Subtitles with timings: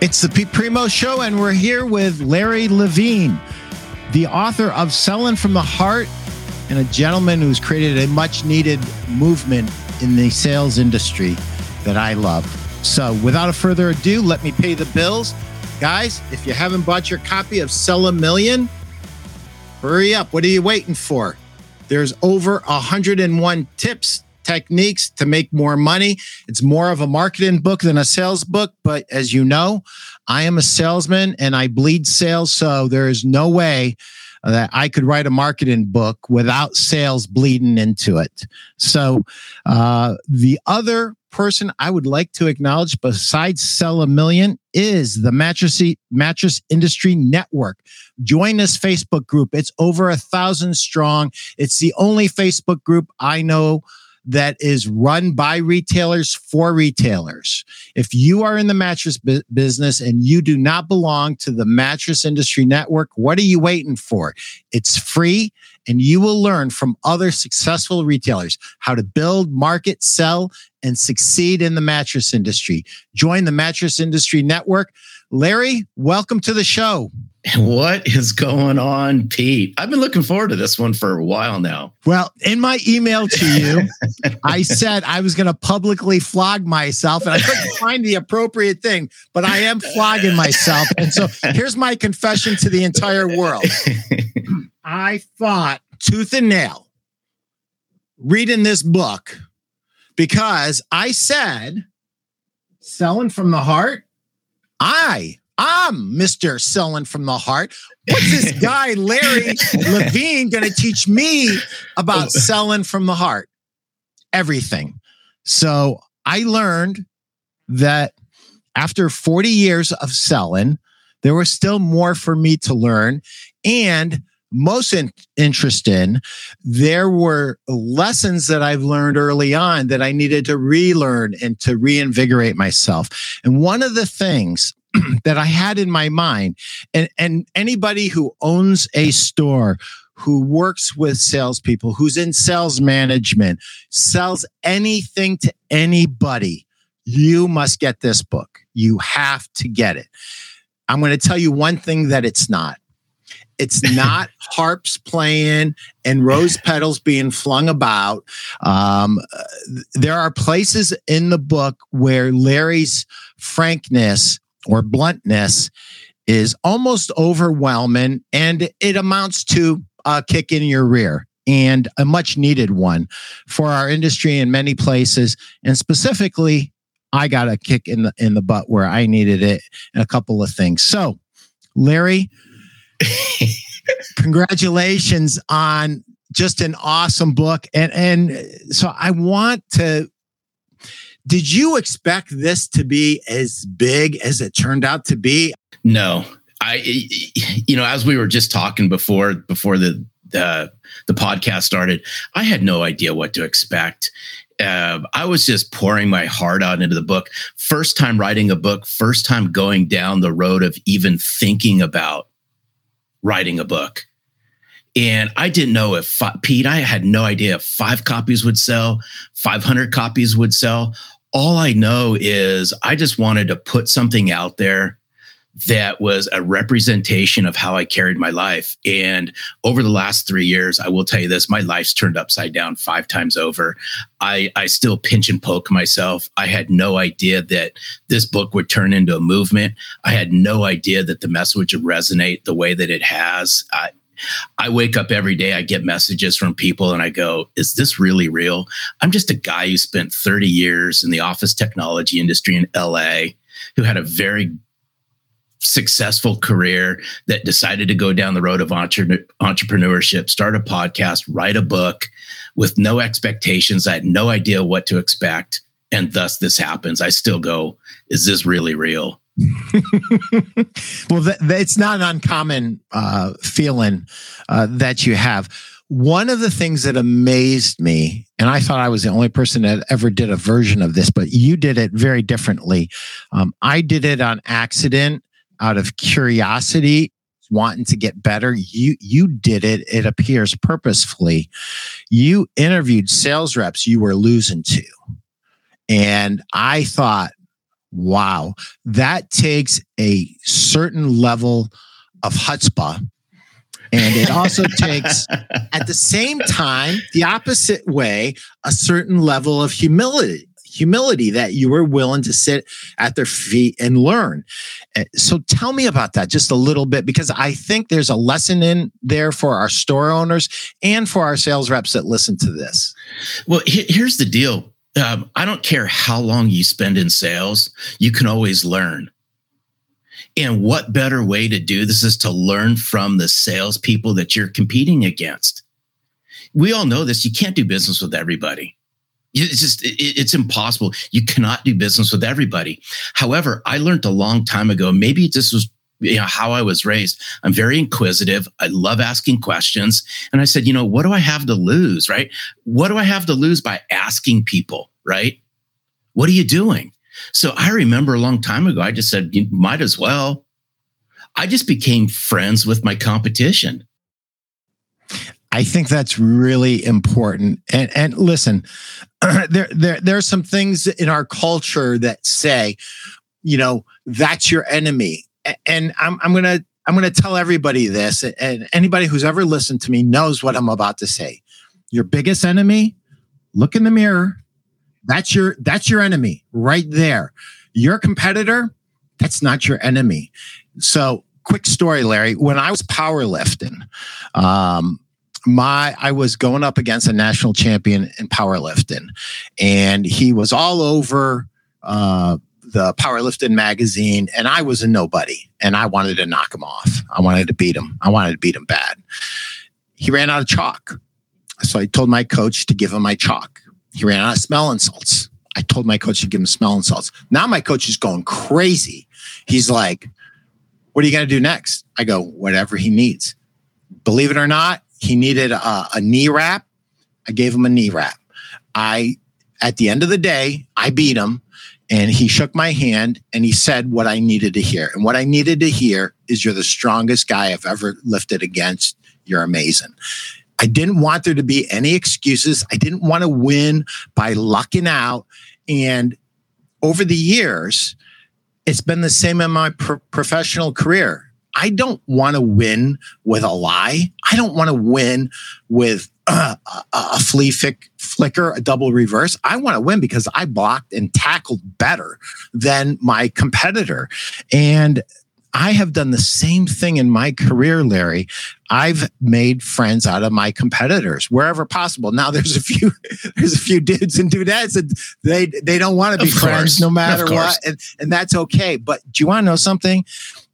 [0.00, 3.36] It's the Pete Primeau Show, and we're here with Larry Levine,
[4.12, 6.06] the author of Selling from the Heart,
[6.70, 9.68] and a gentleman who's created a much needed movement
[10.00, 11.34] in the sales industry
[11.82, 12.46] that I love.
[12.84, 15.34] So, without a further ado, let me pay the bills.
[15.80, 18.68] Guys, if you haven't bought your copy of Sell a Million,
[19.82, 20.32] hurry up.
[20.32, 21.36] What are you waiting for?
[21.88, 26.16] There's over 101 tips techniques to make more money.
[26.48, 28.72] It's more of a marketing book than a sales book.
[28.82, 29.82] But as you know,
[30.26, 32.50] I am a salesman and I bleed sales.
[32.50, 33.96] So there is no way
[34.42, 38.46] that I could write a marketing book without sales bleeding into it.
[38.78, 39.24] So
[39.66, 45.32] uh, the other person I would like to acknowledge besides Sell a Million is the
[45.32, 47.78] Mattress, Mattress Industry Network.
[48.22, 49.50] Join this Facebook group.
[49.52, 51.32] It's over a thousand strong.
[51.58, 53.82] It's the only Facebook group I know
[54.28, 57.64] that is run by retailers for retailers.
[57.96, 61.64] If you are in the mattress bu- business and you do not belong to the
[61.64, 64.34] mattress industry network, what are you waiting for?
[64.70, 65.52] It's free
[65.88, 71.62] and you will learn from other successful retailers how to build, market, sell, and succeed
[71.62, 72.84] in the mattress industry.
[73.14, 74.92] Join the mattress industry network.
[75.30, 77.10] Larry, welcome to the show.
[77.56, 79.74] What is going on, Pete?
[79.76, 81.94] I've been looking forward to this one for a while now.
[82.06, 83.88] Well, in my email to you,
[84.44, 88.80] I said I was going to publicly flog myself, and I couldn't find the appropriate
[88.80, 90.88] thing, but I am flogging myself.
[90.96, 93.64] And so here's my confession to the entire world
[94.84, 96.88] I fought tooth and nail
[98.18, 99.38] reading this book
[100.16, 101.84] because I said,
[102.80, 104.04] selling from the heart.
[104.80, 106.60] I I'm Mr.
[106.60, 107.74] Selling from the Heart.
[108.08, 111.58] What's this guy, Larry Levine, going to teach me
[111.96, 112.28] about oh.
[112.28, 113.48] selling from the heart?
[114.32, 115.00] Everything.
[115.44, 117.04] So I learned
[117.66, 118.14] that
[118.76, 120.78] after 40 years of selling,
[121.22, 123.20] there was still more for me to learn.
[123.64, 126.20] And most in- interesting,
[126.62, 131.76] there were lessons that I've learned early on that I needed to relearn and to
[131.76, 133.08] reinvigorate myself.
[133.44, 134.74] And one of the things
[135.24, 136.56] that I had in my mind.
[136.94, 139.78] And, and anybody who owns a store,
[140.14, 143.60] who works with salespeople, who's in sales management,
[143.90, 146.66] sells anything to anybody,
[147.04, 148.60] you must get this book.
[148.74, 150.08] You have to get it.
[150.88, 152.78] I'm going to tell you one thing that it's not.
[153.58, 155.74] It's not harps playing
[156.04, 158.24] and rose petals being flung about.
[158.60, 159.18] Um,
[159.94, 163.06] there are places in the book where Larry's
[163.38, 165.70] frankness or bluntness
[166.26, 172.36] is almost overwhelming and it amounts to a kick in your rear and a much
[172.36, 173.08] needed one
[173.46, 176.72] for our industry in many places and specifically
[177.12, 179.62] I got a kick in the in the butt where I needed it
[179.94, 180.82] and a couple of things.
[180.82, 181.18] So,
[181.74, 182.30] Larry,
[184.16, 188.30] congratulations on just an awesome book and and
[188.70, 190.10] so I want to
[191.28, 195.52] did you expect this to be as big as it turned out to be?
[195.84, 196.24] No.
[196.60, 196.82] I
[197.66, 200.72] you know, as we were just talking before before the the
[201.06, 202.04] the podcast started,
[202.34, 204.10] I had no idea what to expect.
[204.58, 207.30] Uh, I was just pouring my heart out into the book.
[207.56, 212.27] First time writing a book, first time going down the road of even thinking about
[213.22, 214.04] writing a book.
[214.96, 219.00] And I didn't know if Pete, I had no idea if five copies would sell,
[219.34, 220.94] 500 copies would sell
[221.32, 224.97] all I know is I just wanted to put something out there
[225.66, 228.76] that was a representation of how I carried my life.
[228.84, 229.32] And
[229.64, 232.76] over the last three years, I will tell you this my life's turned upside down
[232.76, 233.76] five times over.
[234.20, 236.28] I, I still pinch and poke myself.
[236.36, 237.72] I had no idea that
[238.08, 239.74] this book would turn into a movement.
[240.04, 243.64] I had no idea that the message would resonate the way that it has.
[243.72, 243.90] I,
[244.58, 247.98] I wake up every day, I get messages from people, and I go, Is this
[247.98, 248.66] really real?
[249.00, 253.34] I'm just a guy who spent 30 years in the office technology industry in LA,
[253.76, 254.52] who had a very
[255.60, 261.24] successful career that decided to go down the road of entre- entrepreneurship, start a podcast,
[261.28, 262.06] write a book
[262.56, 263.86] with no expectations.
[263.86, 265.60] I had no idea what to expect.
[265.90, 267.00] And thus this happens.
[267.00, 267.78] I still go,
[268.08, 269.20] Is this really real?
[271.10, 274.06] well, th- it's not an uncommon uh, feeling
[274.48, 275.48] uh, that you have.
[275.86, 279.62] One of the things that amazed me, and I thought I was the only person
[279.62, 282.90] that ever did a version of this, but you did it very differently.
[283.32, 285.22] Um, I did it on accident
[285.60, 287.12] out of curiosity
[287.50, 291.48] wanting to get better you you did it it appears purposefully
[292.10, 294.82] you interviewed sales reps you were losing to
[295.88, 297.32] and i thought
[297.92, 298.54] Wow.
[298.84, 301.68] That takes a certain level
[302.22, 303.06] of chutzpah.
[303.90, 305.26] And it also takes,
[305.72, 308.34] at the same time, the opposite way,
[308.64, 312.66] a certain level of humility humility that you were willing to sit
[312.98, 314.44] at their feet and learn.
[314.94, 318.16] Eh, so tell me about that just a little bit because I think there's a
[318.16, 320.48] lesson in there for our store owners
[320.82, 322.94] and for our sales reps that listen to this.
[323.46, 324.72] Well, here's the deal.
[325.02, 329.10] Um, I don't care how long you spend in sales, you can always learn.
[330.36, 334.48] And what better way to do this is to learn from the salespeople that you're
[334.48, 335.62] competing against.
[336.54, 337.24] We all know this.
[337.24, 338.77] You can't do business with everybody.
[339.44, 340.92] It's just, it's impossible.
[341.10, 342.82] You cannot do business with everybody.
[343.14, 345.68] However, I learned a long time ago, maybe this was
[346.00, 347.20] you know how I was raised.
[347.42, 348.46] I'm very inquisitive.
[348.60, 350.04] I love asking questions.
[350.32, 352.30] And I said, you know, what do I have to lose, right?
[352.64, 355.40] What do I have to lose by asking people, right?
[356.12, 356.92] What are you doing?
[357.32, 360.44] So I remember a long time ago, I just said, you might as well.
[361.36, 363.84] I just became friends with my competition.
[365.50, 367.60] I think that's really important.
[367.72, 368.64] And and listen,
[369.50, 372.76] there there there are some things in our culture that say,
[373.42, 375.24] you know, that's your enemy.
[375.66, 379.90] And I'm I'm gonna I'm gonna tell everybody this, and anybody who's ever listened to
[379.90, 381.42] me knows what I'm about to say.
[381.90, 382.96] Your biggest enemy,
[383.54, 384.36] look in the mirror.
[385.04, 387.32] That's your that's your enemy right there.
[387.72, 388.74] Your competitor,
[389.18, 390.30] that's not your enemy.
[390.78, 392.34] So quick story, Larry.
[392.34, 393.88] When I was powerlifting,
[394.34, 395.00] um,
[395.46, 399.08] my I was going up against a national champion in powerlifting,
[399.58, 401.48] and he was all over
[401.82, 406.64] uh, the powerlifting magazine, and I was a nobody, and I wanted to knock him
[406.64, 407.02] off.
[407.10, 407.98] I wanted to beat him.
[408.02, 409.02] I wanted to beat him bad.
[409.94, 411.00] He ran out of chalk,
[411.62, 413.60] so I told my coach to give him my chalk.
[413.92, 415.28] He ran out of smelling salts.
[415.56, 417.10] I told my coach to give him smelling salts.
[417.30, 419.08] Now my coach is going crazy.
[419.46, 420.08] He's like,
[420.92, 423.34] "What are you going to do next?" I go, "Whatever he needs."
[424.04, 426.66] Believe it or not, he needed a, a knee wrap.
[427.28, 428.18] I gave him a knee wrap.
[428.74, 429.16] I,
[429.60, 431.42] at the end of the day, I beat him
[431.90, 434.90] and he shook my hand and he said what I needed to hear.
[434.94, 438.96] And what I needed to hear is you're the strongest guy I've ever lifted against.
[439.24, 439.94] You're amazing.
[440.60, 442.64] I didn't want there to be any excuses.
[442.70, 443.84] I didn't want to win
[444.14, 445.26] by lucking out.
[445.68, 446.16] And
[446.82, 447.96] over the years,
[448.66, 451.27] it's been the same in my pro- professional career.
[451.54, 454.12] I don't want to win with a lie.
[454.30, 455.30] I don't want to win
[455.68, 459.36] with uh, a, a flea fick, flicker, a double reverse.
[459.44, 462.18] I want to win because I blocked and tackled better
[462.52, 464.08] than my competitor.
[464.52, 465.02] And
[465.54, 468.28] I have done the same thing in my career, Larry.
[468.70, 472.12] I've made friends out of my competitors wherever possible.
[472.12, 472.92] Now there's a few
[473.36, 476.90] there's a few dudes and dudettes that they they don't want to be friends no
[476.90, 478.76] matter what, and, and that's okay.
[478.76, 480.04] But do you want to know something?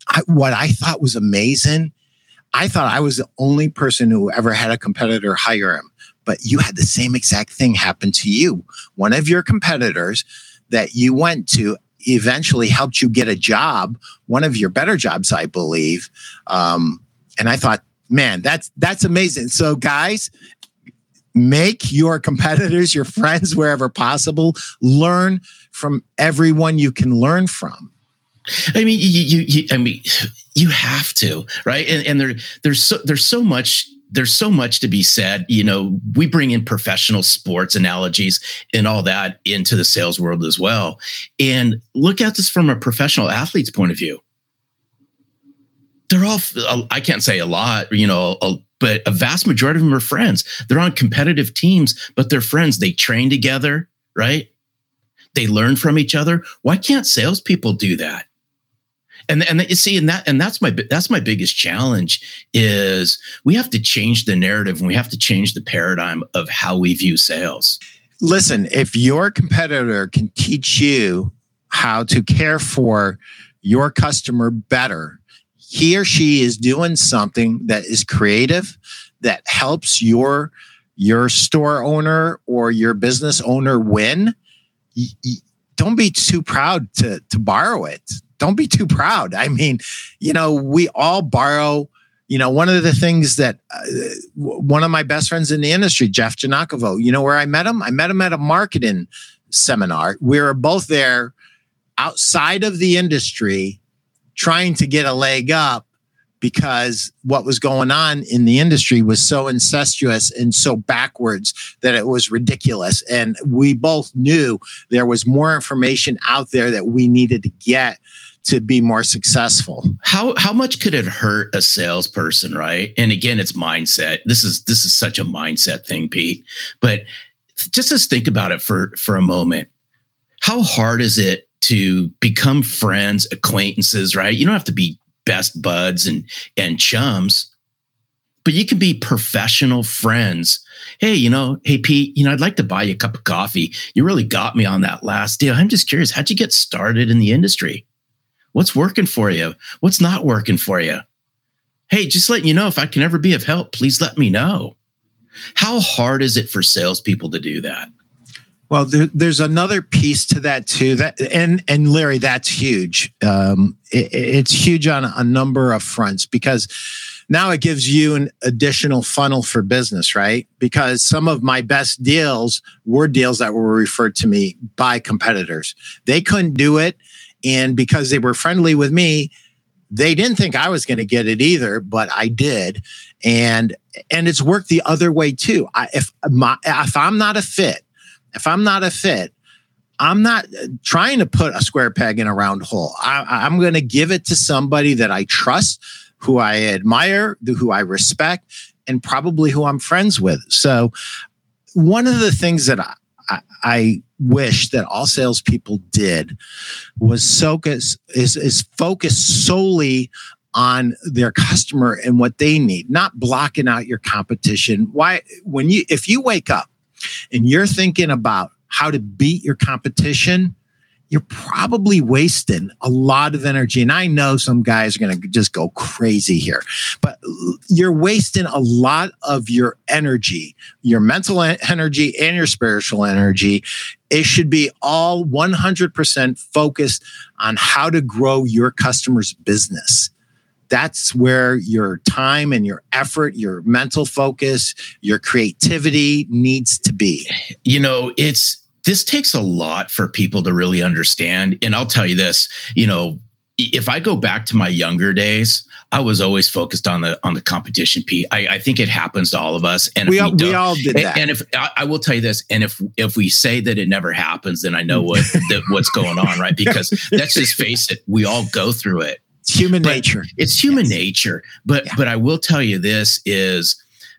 [0.09, 1.93] I, what I thought was amazing,
[2.53, 5.91] I thought I was the only person who ever had a competitor hire him.
[6.25, 8.65] But you had the same exact thing happen to you.
[8.95, 10.25] One of your competitors
[10.71, 15.33] that you went to eventually helped you get a job, one of your better jobs,
[15.33, 16.11] I believe.
[16.47, 17.01] Um,
[17.39, 19.49] and I thought, man, that's that's amazing.
[19.49, 20.31] So, guys,
[21.35, 24.55] make your competitors your friends wherever possible.
[24.81, 25.41] Learn
[25.73, 27.91] from everyone you can learn from.
[28.75, 30.03] I mean, you, you, you, I mean,
[30.55, 31.89] you have to, right?
[31.89, 35.47] And, and there, there's so, there's so much, there's so much to be said.
[35.49, 38.41] You know, we bring in professional sports analogies
[38.73, 41.01] and all that into the sales world as well.
[41.39, 44.21] And look at this from a professional athlete's point of view.
[46.11, 49.79] They're all, uh, I can't say a lot, you know, a, but a vast majority
[49.79, 50.45] of them are friends.
[50.69, 52.79] They're on competitive teams, but they're friends.
[52.79, 54.51] They train together, right?
[55.35, 56.45] They learn from each other.
[56.63, 58.27] Why can't salespeople do that?
[59.29, 63.55] And and you see and that and that's my that's my biggest challenge is we
[63.55, 66.95] have to change the narrative and we have to change the paradigm of how we
[66.95, 67.79] view sales.
[68.21, 71.33] Listen if your competitor can teach you
[71.69, 73.19] how to care for
[73.63, 75.21] your customer better
[75.75, 78.79] he or she is doing something that is creative
[79.23, 80.53] that helps your
[80.97, 84.35] your store owner or your business owner win
[85.77, 88.03] don't be too proud to to borrow it
[88.45, 89.33] don't be too proud.
[89.33, 89.79] I mean,
[90.21, 91.89] you know, we all borrow.
[92.29, 93.83] You know, one of the things that uh,
[94.35, 97.67] one of my best friends in the industry, Jeff Janakovo, you know where I met
[97.67, 97.83] him?
[97.83, 99.09] I met him at a marketing
[99.51, 100.17] seminar.
[100.21, 101.33] We were both there
[101.97, 103.81] outside of the industry
[104.35, 105.87] trying to get a leg up
[106.41, 111.95] because what was going on in the industry was so incestuous and so backwards that
[111.95, 113.01] it was ridiculous.
[113.11, 114.59] And we both knew
[114.91, 117.99] there was more information out there that we needed to get
[118.45, 119.85] to be more successful.
[120.03, 122.93] How how much could it hurt a salesperson, right?
[122.97, 124.19] And again, it's mindset.
[124.27, 126.45] This is this is such a mindset thing, Pete.
[126.81, 127.03] But
[127.57, 129.69] just let's think about it for for a moment.
[130.43, 134.35] How hard is it to become friends, acquaintances, right?
[134.35, 136.25] You don't have to be best buds and
[136.59, 137.51] and chums,
[138.45, 140.61] but you can be professional friends.
[140.99, 143.25] Hey, you know, hey Pete, you know, I'd like to buy you a cup of
[143.25, 143.73] coffee.
[143.95, 145.55] You really got me on that last deal.
[145.55, 147.87] I'm just curious, how'd you get started in the industry?
[148.55, 149.55] What's working for you?
[149.81, 151.01] What's not working for you?
[151.91, 154.31] Hey, just letting you know if I can ever be of help, please let me
[154.31, 154.77] know.
[155.57, 157.89] How hard is it for salespeople to do that?
[158.71, 160.95] Well, there, there's another piece to that too.
[160.95, 163.13] That and and Larry, that's huge.
[163.27, 166.69] Um, it, it's huge on a number of fronts because
[167.29, 170.47] now it gives you an additional funnel for business, right?
[170.61, 175.75] Because some of my best deals were deals that were referred to me by competitors.
[176.05, 176.97] They couldn't do it,
[177.45, 179.31] and because they were friendly with me,
[179.91, 182.85] they didn't think I was going to get it either, but I did,
[183.23, 183.77] and
[184.11, 185.69] and it's worked the other way too.
[185.75, 187.85] I, if my if I'm not a fit
[188.35, 189.33] if I'm not a fit,
[189.99, 192.95] I'm not uh, trying to put a square peg in a round hole.
[193.01, 195.83] I, am going to give it to somebody that I trust,
[196.19, 198.53] who I admire, who I respect,
[198.87, 200.41] and probably who I'm friends with.
[200.49, 200.93] So,
[201.75, 202.95] one of the things that I,
[203.29, 206.39] I, wish that all salespeople did
[206.99, 210.11] was focus is is focus solely
[210.55, 214.89] on their customer and what they need, not blocking out your competition.
[214.93, 216.71] Why when you if you wake up
[217.33, 220.55] and you're thinking about how to beat your competition,
[221.15, 223.81] you're probably wasting a lot of energy.
[223.81, 226.61] And I know some guys are going to just go crazy here,
[227.01, 227.21] but
[227.69, 233.63] you're wasting a lot of your energy, your mental energy and your spiritual energy.
[234.11, 237.05] It should be all 100% focused
[237.39, 240.11] on how to grow your customer's business
[240.71, 247.31] that's where your time and your effort, your mental focus, your creativity needs to be.
[247.63, 251.59] You know, it's this takes a lot for people to really understand.
[251.63, 253.19] And I'll tell you this, you know,
[253.57, 257.35] if I go back to my younger days, I was always focused on the on
[257.35, 258.27] the competition piece.
[258.33, 260.75] I, I think it happens to all of us, and we, all, we, we all
[260.75, 261.17] did that.
[261.17, 263.89] And if I, I, will tell you this, and if if we say that it
[263.89, 266.57] never happens, then I know what that, what's going on, right?
[266.57, 269.21] Because let's just face it, we all go through it.
[269.43, 270.25] It's human but nature.
[270.37, 270.91] It's human yes.
[270.91, 271.45] nature.
[271.65, 271.93] But yeah.
[271.97, 273.77] but I will tell you this is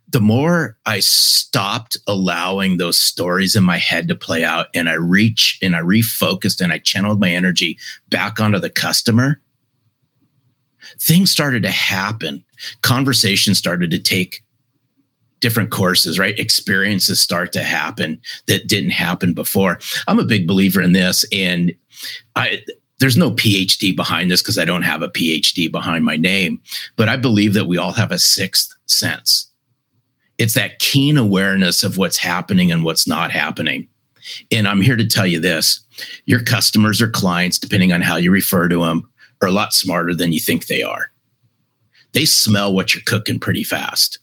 [0.10, 4.94] the more I stopped allowing those stories in my head to play out and I
[4.94, 7.78] reach and I refocused and I channeled my energy
[8.10, 9.42] back onto the customer,
[11.00, 12.44] things started to happen.
[12.82, 14.44] Conversations started to take
[15.40, 16.40] different courses, right?
[16.40, 19.80] Experiences start to happen that didn't happen before.
[20.08, 21.26] I'm a big believer in this.
[21.32, 21.74] And
[22.36, 22.64] I
[23.00, 26.62] there's no PhD behind this because I don't have a PhD behind my name,
[26.96, 29.52] but I believe that we all have a sixth sense.
[30.38, 33.88] It's that keen awareness of what's happening and what's not happening.
[34.52, 35.86] And I'm here to tell you this
[36.26, 39.10] your customers or clients, depending on how you refer to them,
[39.42, 41.12] are a lot smarter than you think they are.
[42.14, 44.20] They smell what you're cooking pretty fast.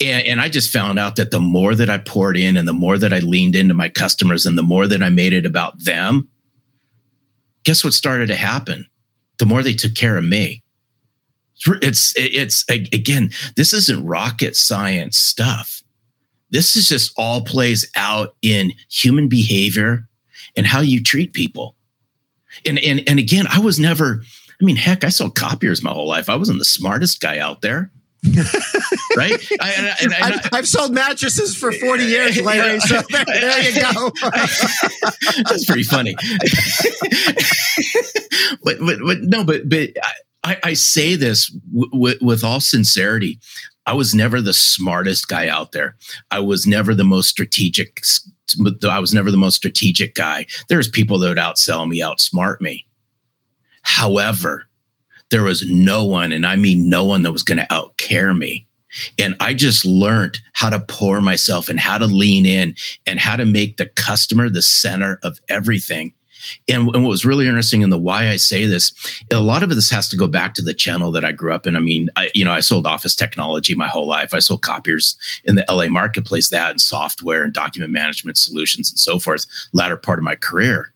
[0.00, 2.72] And, and, I just found out that the more that I poured in and the
[2.72, 5.82] more that I leaned into my customers and the more that I made it about
[5.82, 6.28] them,
[7.64, 8.86] guess what started to happen?
[9.38, 10.59] The more they took care of me.
[11.66, 15.82] It's, it's, again, this isn't rocket science stuff.
[16.50, 20.08] This is just all plays out in human behavior
[20.56, 21.76] and how you treat people.
[22.66, 24.22] And, and, and again, I was never,
[24.60, 26.28] I mean, heck, I sold copiers my whole life.
[26.28, 27.90] I wasn't the smartest guy out there.
[29.16, 29.32] right?
[29.60, 32.78] I, and, and, and, I've, sold mattresses for 40 years, Larry.
[32.80, 34.12] So there, there you go.
[35.48, 36.14] That's pretty funny.
[38.62, 39.88] but, but, but no, but, but
[40.42, 43.38] I, I say this w- w- with all sincerity.
[43.86, 45.96] I was never the smartest guy out there.
[46.30, 48.02] I was never the most strategic.
[48.88, 50.46] I was never the most strategic guy.
[50.68, 52.86] There's people that would outsell me, outsmart me.
[53.82, 54.66] However,
[55.30, 58.66] there was no one, and I mean no one that was going to outcare me.
[59.18, 62.74] And I just learned how to pour myself and how to lean in
[63.06, 66.12] and how to make the customer the center of everything.
[66.68, 68.92] And, and, what was really interesting in the why I say this,
[69.30, 71.66] a lot of this has to go back to the channel that I grew up
[71.66, 71.76] in.
[71.76, 74.34] I mean, I, you know, I sold office technology my whole life.
[74.34, 78.98] I sold copiers in the LA marketplace, that and software and document management solutions and
[78.98, 80.92] so forth, latter part of my career.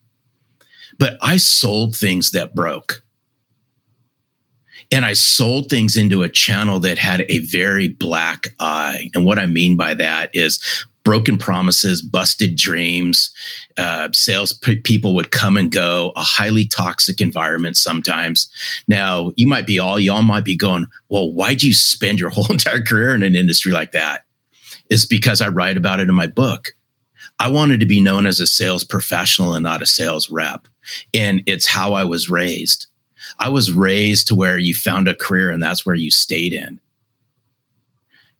[0.99, 3.03] But I sold things that broke.
[4.93, 9.11] and I sold things into a channel that had a very black eye.
[9.15, 10.61] And what I mean by that is
[11.05, 13.31] broken promises, busted dreams.
[13.77, 18.51] Uh, sales p- people would come and go, a highly toxic environment sometimes.
[18.89, 22.51] Now, you might be all, y'all might be going, well, why'd you spend your whole
[22.51, 24.25] entire career in an industry like that?
[24.91, 26.75] It's because I write about it in my book.
[27.39, 30.67] I wanted to be known as a sales professional and not a sales rep.
[31.13, 32.87] And it's how I was raised.
[33.39, 36.79] I was raised to where you found a career and that's where you stayed in.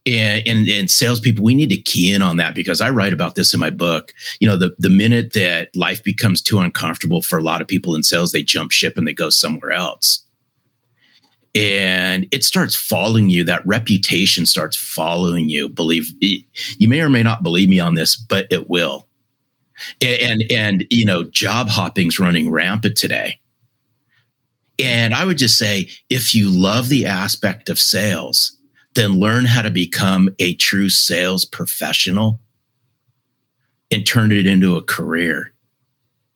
[0.07, 3.33] And, and, and salespeople, we need to key in on that because I write about
[3.33, 4.13] this in my book.
[4.39, 7.95] You know, the, the minute that life becomes too uncomfortable for a lot of people
[7.95, 10.23] in sales, they jump ship and they go somewhere else.
[11.55, 13.43] And it starts following you.
[13.43, 15.69] That reputation starts following you.
[15.69, 19.07] Believe you may or may not believe me on this, but it will.
[20.01, 23.39] And and, and you know, job hopping's running rampant today
[24.79, 28.57] and I would just say if you love the aspect of sales,
[28.95, 32.39] then learn how to become a true sales professional
[33.91, 35.53] and turn it into a career.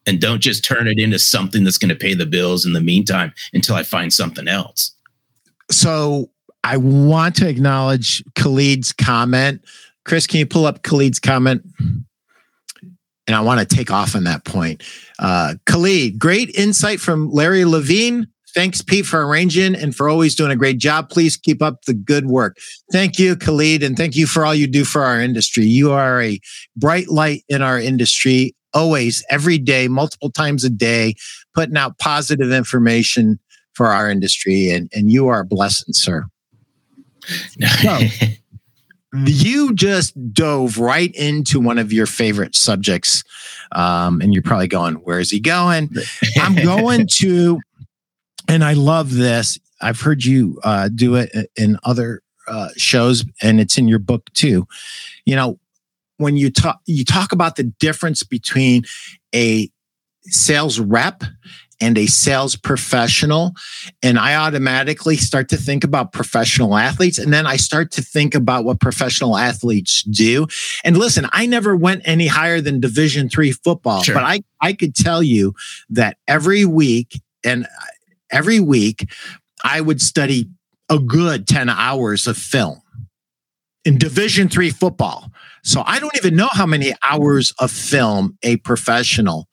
[0.06, 2.82] And don't just turn it into something that's going to pay the bills in the
[2.82, 4.92] meantime until I find something else.
[5.72, 6.30] So
[6.64, 9.64] I want to acknowledge Khalid's comment.
[10.06, 11.64] Chris, can you pull up Khalid's comment?
[11.80, 14.84] And I want to take off on that point.
[15.20, 18.28] Uh, Khalid, great insight from Larry Levine.
[18.54, 21.10] Thanks, Pete, for arranging and for always doing a great job.
[21.10, 22.58] Please keep up the good work.
[22.92, 25.66] Thank you, Khalid, and thank you for all you do for our industry.
[25.66, 26.40] You are a
[26.76, 31.16] bright light in our industry, always, every day, multiple times a day,
[31.54, 33.40] putting out positive information
[33.74, 34.72] for our industry.
[34.72, 36.26] And, and you are a blessing, sir.
[37.82, 38.00] so,
[39.26, 43.24] you just dove right into one of your favorite subjects.
[43.72, 45.90] Um, and you're probably going, where is he going?
[46.38, 47.60] I'm going to,
[48.50, 49.60] and I love this.
[49.82, 54.32] I've heard you uh, do it in other uh, shows, and it's in your book
[54.34, 54.68] too.
[55.26, 55.60] You know,
[56.18, 58.84] when you talk, you talk about the difference between
[59.34, 59.70] a
[60.24, 61.24] sales rep
[61.82, 63.54] and a sales professional.
[64.04, 67.18] And I automatically start to think about professional athletes.
[67.18, 70.48] And then I start to think about what professional athletes do.
[70.84, 74.16] And listen, I never went any higher than division three football, sure.
[74.16, 75.56] but I, I could tell you
[75.90, 77.66] that every week and
[78.32, 79.10] every week
[79.64, 80.48] I would study
[80.90, 82.82] a good 10 hours of film
[83.86, 85.32] in division three football.
[85.64, 89.48] So I don't even know how many hours of film a professional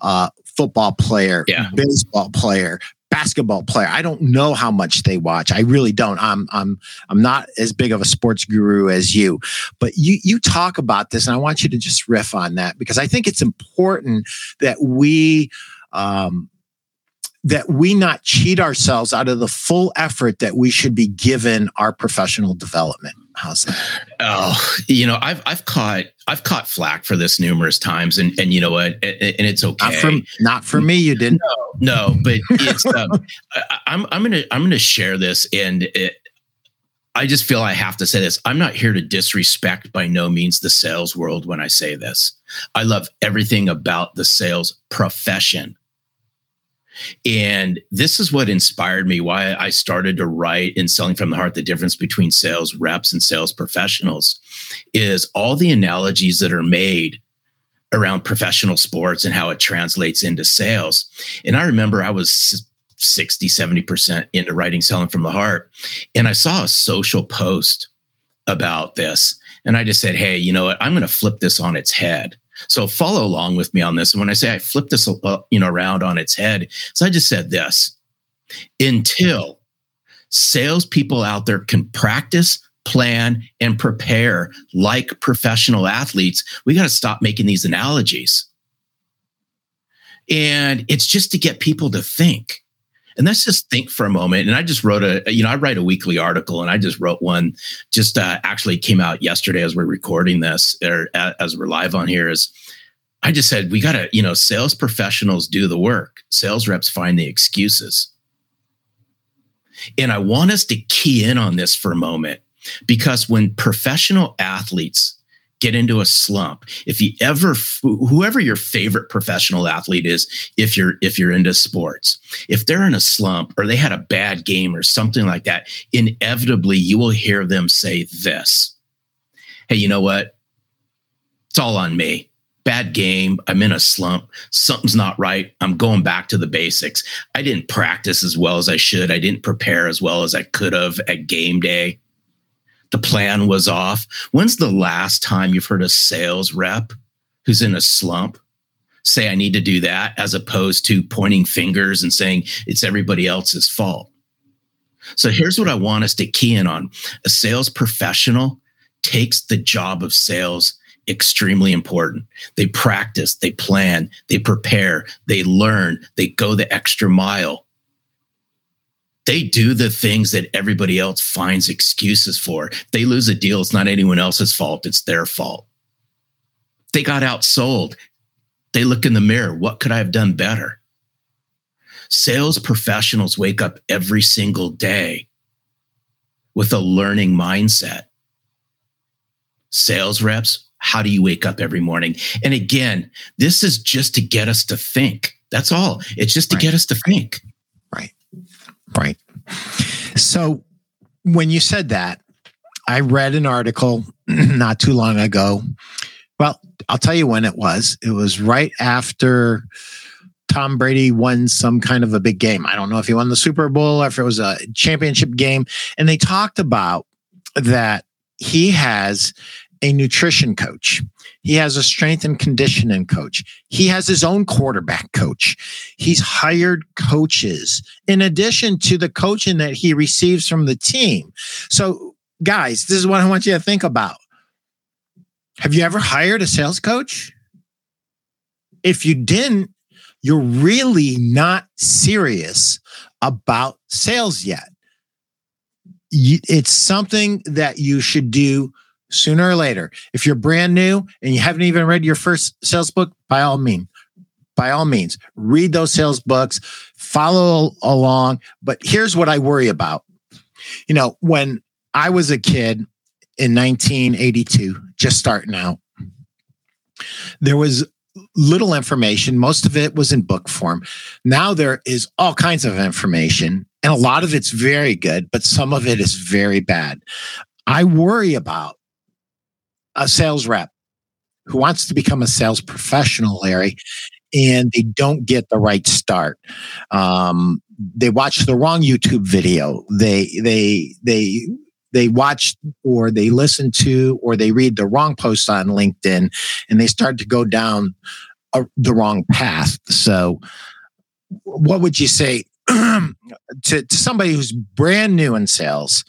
[0.00, 1.70] uh, football player, yeah.
[1.74, 3.88] baseball player, basketball player.
[3.88, 5.52] I don't know how much they watch.
[5.52, 6.18] I really don't.
[6.18, 9.38] I'm I'm I'm not as big of a sports guru as you.
[9.78, 12.78] But you you talk about this and I want you to just riff on that
[12.78, 14.28] because I think it's important
[14.60, 15.50] that we
[15.92, 16.50] um
[17.44, 21.68] that we not cheat ourselves out of the full effort that we should be given
[21.76, 23.14] our professional development.
[23.36, 24.06] How's that?
[24.20, 28.54] Oh, you know, I've I've caught I've caught flack for this numerous times, and and
[28.54, 29.86] you know what, and, and it's okay.
[29.86, 31.42] Not for, not for me, you didn't.
[31.80, 33.10] No, no, but it's um,
[33.86, 36.14] I'm I'm gonna I'm gonna share this, and it,
[37.16, 38.40] I just feel I have to say this.
[38.44, 42.32] I'm not here to disrespect by no means the sales world when I say this.
[42.74, 45.76] I love everything about the sales profession.
[47.24, 51.36] And this is what inspired me why I started to write in Selling from the
[51.36, 54.40] Heart the difference between sales reps and sales professionals
[54.92, 57.20] is all the analogies that are made
[57.92, 61.06] around professional sports and how it translates into sales.
[61.44, 65.70] And I remember I was 60, 70% into writing Selling from the Heart.
[66.14, 67.88] And I saw a social post
[68.46, 69.38] about this.
[69.64, 70.76] And I just said, hey, you know what?
[70.80, 72.36] I'm going to flip this on its head.
[72.68, 74.12] So follow along with me on this.
[74.12, 77.06] And when I say I flip this, uh, you know, around on its head, so
[77.06, 77.96] I just said this:
[78.80, 79.60] until
[80.30, 87.22] salespeople out there can practice, plan, and prepare like professional athletes, we got to stop
[87.22, 88.46] making these analogies.
[90.30, 92.63] And it's just to get people to think.
[93.16, 94.48] And let's just think for a moment.
[94.48, 96.98] And I just wrote a, you know, I write a weekly article and I just
[97.00, 97.54] wrote one
[97.90, 102.08] just uh, actually came out yesterday as we're recording this or as we're live on
[102.08, 102.52] here is
[103.22, 106.90] I just said, we got to, you know, sales professionals do the work, sales reps
[106.90, 108.10] find the excuses.
[109.96, 112.40] And I want us to key in on this for a moment
[112.86, 115.18] because when professional athletes
[115.64, 120.94] get into a slump if you ever whoever your favorite professional athlete is if you're
[121.00, 122.18] if you're into sports
[122.50, 125.66] if they're in a slump or they had a bad game or something like that
[125.92, 128.76] inevitably you will hear them say this
[129.70, 130.36] hey you know what
[131.48, 132.28] it's all on me
[132.64, 133.38] bad game.
[133.46, 134.26] I'm in a slump.
[134.50, 135.54] Something's not right.
[135.60, 137.02] I'm going back to the basics.
[137.34, 139.10] I didn't practice as well as I should.
[139.10, 142.00] I didn't prepare as well as I could have at game day.
[142.94, 144.06] The plan was off.
[144.30, 146.92] When's the last time you've heard a sales rep
[147.44, 148.38] who's in a slump
[149.02, 153.26] say, I need to do that, as opposed to pointing fingers and saying it's everybody
[153.26, 154.12] else's fault?
[155.16, 156.88] So here's what I want us to key in on
[157.26, 158.60] a sales professional
[159.02, 160.74] takes the job of sales
[161.08, 162.26] extremely important.
[162.54, 167.63] They practice, they plan, they prepare, they learn, they go the extra mile.
[169.26, 172.70] They do the things that everybody else finds excuses for.
[172.92, 175.66] They lose a deal, it's not anyone else's fault, it's their fault.
[176.92, 177.96] They got outsold.
[178.72, 179.54] They look in the mirror.
[179.54, 180.80] What could I have done better?
[182.08, 185.28] Sales professionals wake up every single day
[186.54, 188.02] with a learning mindset.
[189.70, 192.14] Sales reps, how do you wake up every morning?
[192.44, 195.32] And again, this is just to get us to think.
[195.50, 196.00] That's all.
[196.16, 196.62] It's just to right.
[196.62, 197.40] get us to think.
[198.96, 199.16] Right.
[200.16, 200.64] So
[201.24, 202.20] when you said that,
[202.86, 205.62] I read an article not too long ago.
[206.38, 207.96] Well, I'll tell you when it was.
[208.02, 209.62] It was right after
[210.48, 212.66] Tom Brady won some kind of a big game.
[212.66, 215.32] I don't know if he won the Super Bowl or if it was a championship
[215.36, 215.66] game.
[215.96, 217.06] And they talked about
[217.56, 218.04] that
[218.38, 219.32] he has
[219.84, 221.02] a nutrition coach.
[221.42, 223.44] He has a strength and conditioning coach.
[223.68, 225.94] He has his own quarterback coach.
[225.98, 231.34] He's hired coaches in addition to the coaching that he receives from the team.
[231.68, 234.16] So, guys, this is what I want you to think about.
[235.58, 237.30] Have you ever hired a sales coach?
[238.82, 239.70] If you didn't,
[240.22, 242.80] you're really not serious
[243.20, 244.70] about sales yet.
[246.10, 248.72] It's something that you should do
[249.10, 249.90] sooner or later.
[250.12, 253.58] If you're brand new and you haven't even read your first sales book, by all
[253.58, 253.86] means,
[254.56, 256.60] by all means, read those sales books,
[256.96, 258.40] follow along.
[258.62, 260.04] But here's what I worry about.
[260.88, 261.62] You know, when
[261.92, 262.86] I was a kid
[263.38, 265.78] in 1982, just starting out,
[267.40, 267.86] there was
[268.36, 269.38] little information.
[269.38, 270.82] Most of it was in book form.
[271.24, 275.42] Now there is all kinds of information, and a lot of it's very good, but
[275.42, 277.02] some of it is very bad.
[277.66, 278.76] I worry about
[279.96, 280.70] a sales rep
[281.46, 283.76] who wants to become a sales professional, Larry,
[284.32, 286.38] and they don't get the right start.
[286.90, 289.84] Um, they watch the wrong YouTube video.
[289.98, 291.48] They they they
[291.92, 296.30] they watch or they listen to or they read the wrong post on LinkedIn,
[296.68, 297.94] and they start to go down
[298.54, 299.78] a, the wrong path.
[299.88, 300.40] So,
[301.44, 303.12] what would you say to,
[303.62, 306.04] to somebody who's brand new in sales?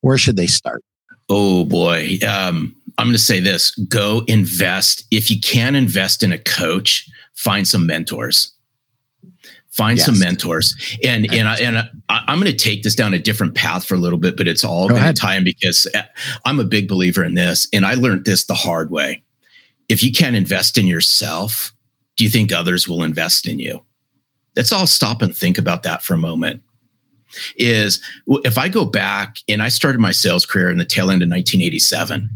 [0.00, 0.82] Where should they start?
[1.28, 2.18] Oh boy.
[2.26, 5.06] Um, I'm going to say this go invest.
[5.10, 8.52] If you can invest in a coach, find some mentors.
[9.70, 10.04] Find yes.
[10.04, 13.54] some mentors, and and I, and I, am going to take this down a different
[13.54, 16.02] path for a little bit, but it's all going to tie in because uh,
[16.44, 19.22] I'm a big believer in this, and I learned this the hard way.
[19.88, 21.72] If you can't invest in yourself,
[22.16, 23.80] do you think others will invest in you?
[24.56, 26.62] Let's all stop and think about that for a moment
[27.56, 31.22] is if I go back and I started my sales career in the tail end
[31.22, 32.28] of 1987,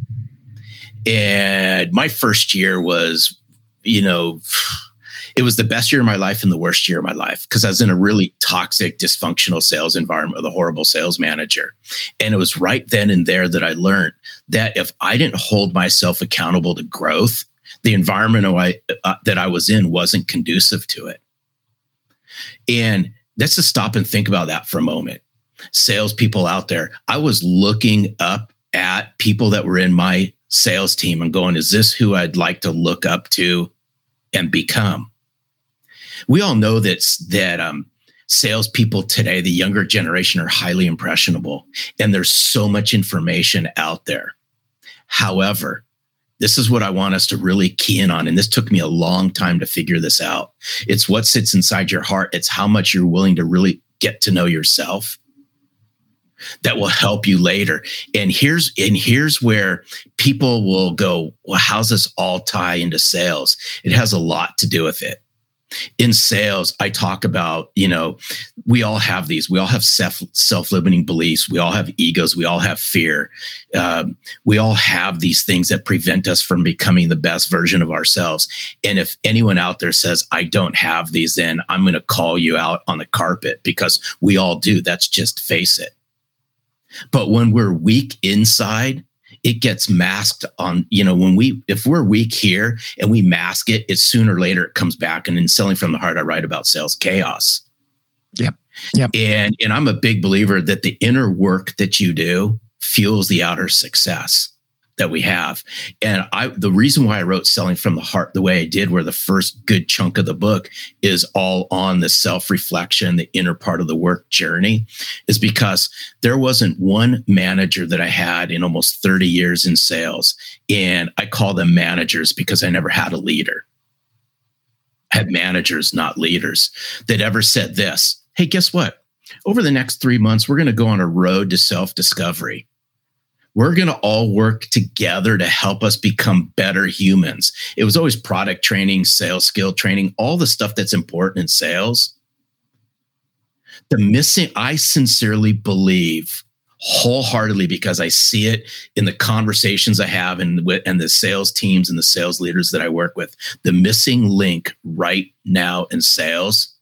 [1.07, 3.39] and my first year was,
[3.83, 4.41] you know,
[5.37, 7.43] it was the best year of my life and the worst year of my life
[7.49, 11.75] because I was in a really toxic, dysfunctional sales environment with a horrible sales manager.
[12.21, 14.13] And it was right then and there that I learned
[14.49, 17.45] that if I didn't hold myself accountable to growth,
[17.83, 21.21] the environment I, uh, that I was in wasn't conducive to it.
[22.69, 25.21] And let's just stop and think about that for a moment.
[25.73, 31.21] Salespeople out there, I was looking up at people that were in my sales team
[31.21, 33.71] and going, is this who I'd like to look up to
[34.33, 35.11] and become?
[36.29, 37.87] We all know that that um,
[38.29, 41.67] salespeople today, the younger generation, are highly impressionable,
[41.99, 44.35] and there's so much information out there.
[45.07, 45.85] However,
[46.39, 48.27] this is what I want us to really key in on.
[48.27, 50.53] And this took me a long time to figure this out.
[50.87, 54.31] It's what sits inside your heart, it's how much you're willing to really get to
[54.31, 55.19] know yourself
[56.63, 57.85] that will help you later.
[58.15, 59.85] And here's and here's where
[60.17, 63.57] people will go, well, how's this all tie into sales?
[63.85, 65.21] It has a lot to do with it.
[65.99, 68.17] In sales i talk about you know
[68.65, 69.51] we all have these.
[69.51, 71.51] We all have self self-limiting beliefs.
[71.51, 72.37] We all have egos.
[72.37, 73.31] We all have fear.
[73.75, 77.91] Um, we all have these things that prevent us from becoming the best version of
[77.91, 78.49] ourselves.
[78.85, 82.39] And if anyone out there says i don't have these then i'm going to call
[82.39, 84.81] you out on the carpet because we all do.
[84.81, 85.95] That's just face it
[87.11, 89.05] but when we're weak inside
[89.45, 93.69] it gets masked on, you know, when we, if we're weak here and we mask
[93.69, 95.29] it, it's sooner or later it comes back.
[95.29, 97.61] And in Selling from the Heart, I write about sales chaos.
[98.35, 98.55] Yep.
[98.95, 99.11] Yep.
[99.15, 103.43] And, and I'm a big believer that the inner work that you do fuels the
[103.43, 104.54] outer success
[104.97, 105.65] that we have.
[106.03, 108.91] And I the reason why I wrote Selling from the Heart the way I did,
[108.91, 110.71] where the first good chunk of the book
[111.03, 114.87] is all on the self-reflection, the inner part of the work journey,
[115.27, 115.89] is because
[116.23, 120.35] there wasn't one manager that I had in almost 30 years in sales.
[120.69, 123.67] And I call them managers because I never had a leader.
[125.13, 126.71] I had managers, not leaders,
[127.09, 128.21] that ever said this.
[128.37, 129.05] Hey, guess what?
[129.47, 132.67] Over the next three months, we're going to go on a road to self discovery
[133.55, 137.53] we're going to all work together to help us become better humans.
[137.77, 142.15] It was always product training, sales skill training, all the stuff that's important in sales.
[143.91, 146.43] The missing, I sincerely believe
[146.79, 151.89] wholeheartedly because I see it in the conversations I have and and the sales teams
[151.89, 153.35] and the sales leaders that I work with.
[153.63, 156.75] The missing link right now in sales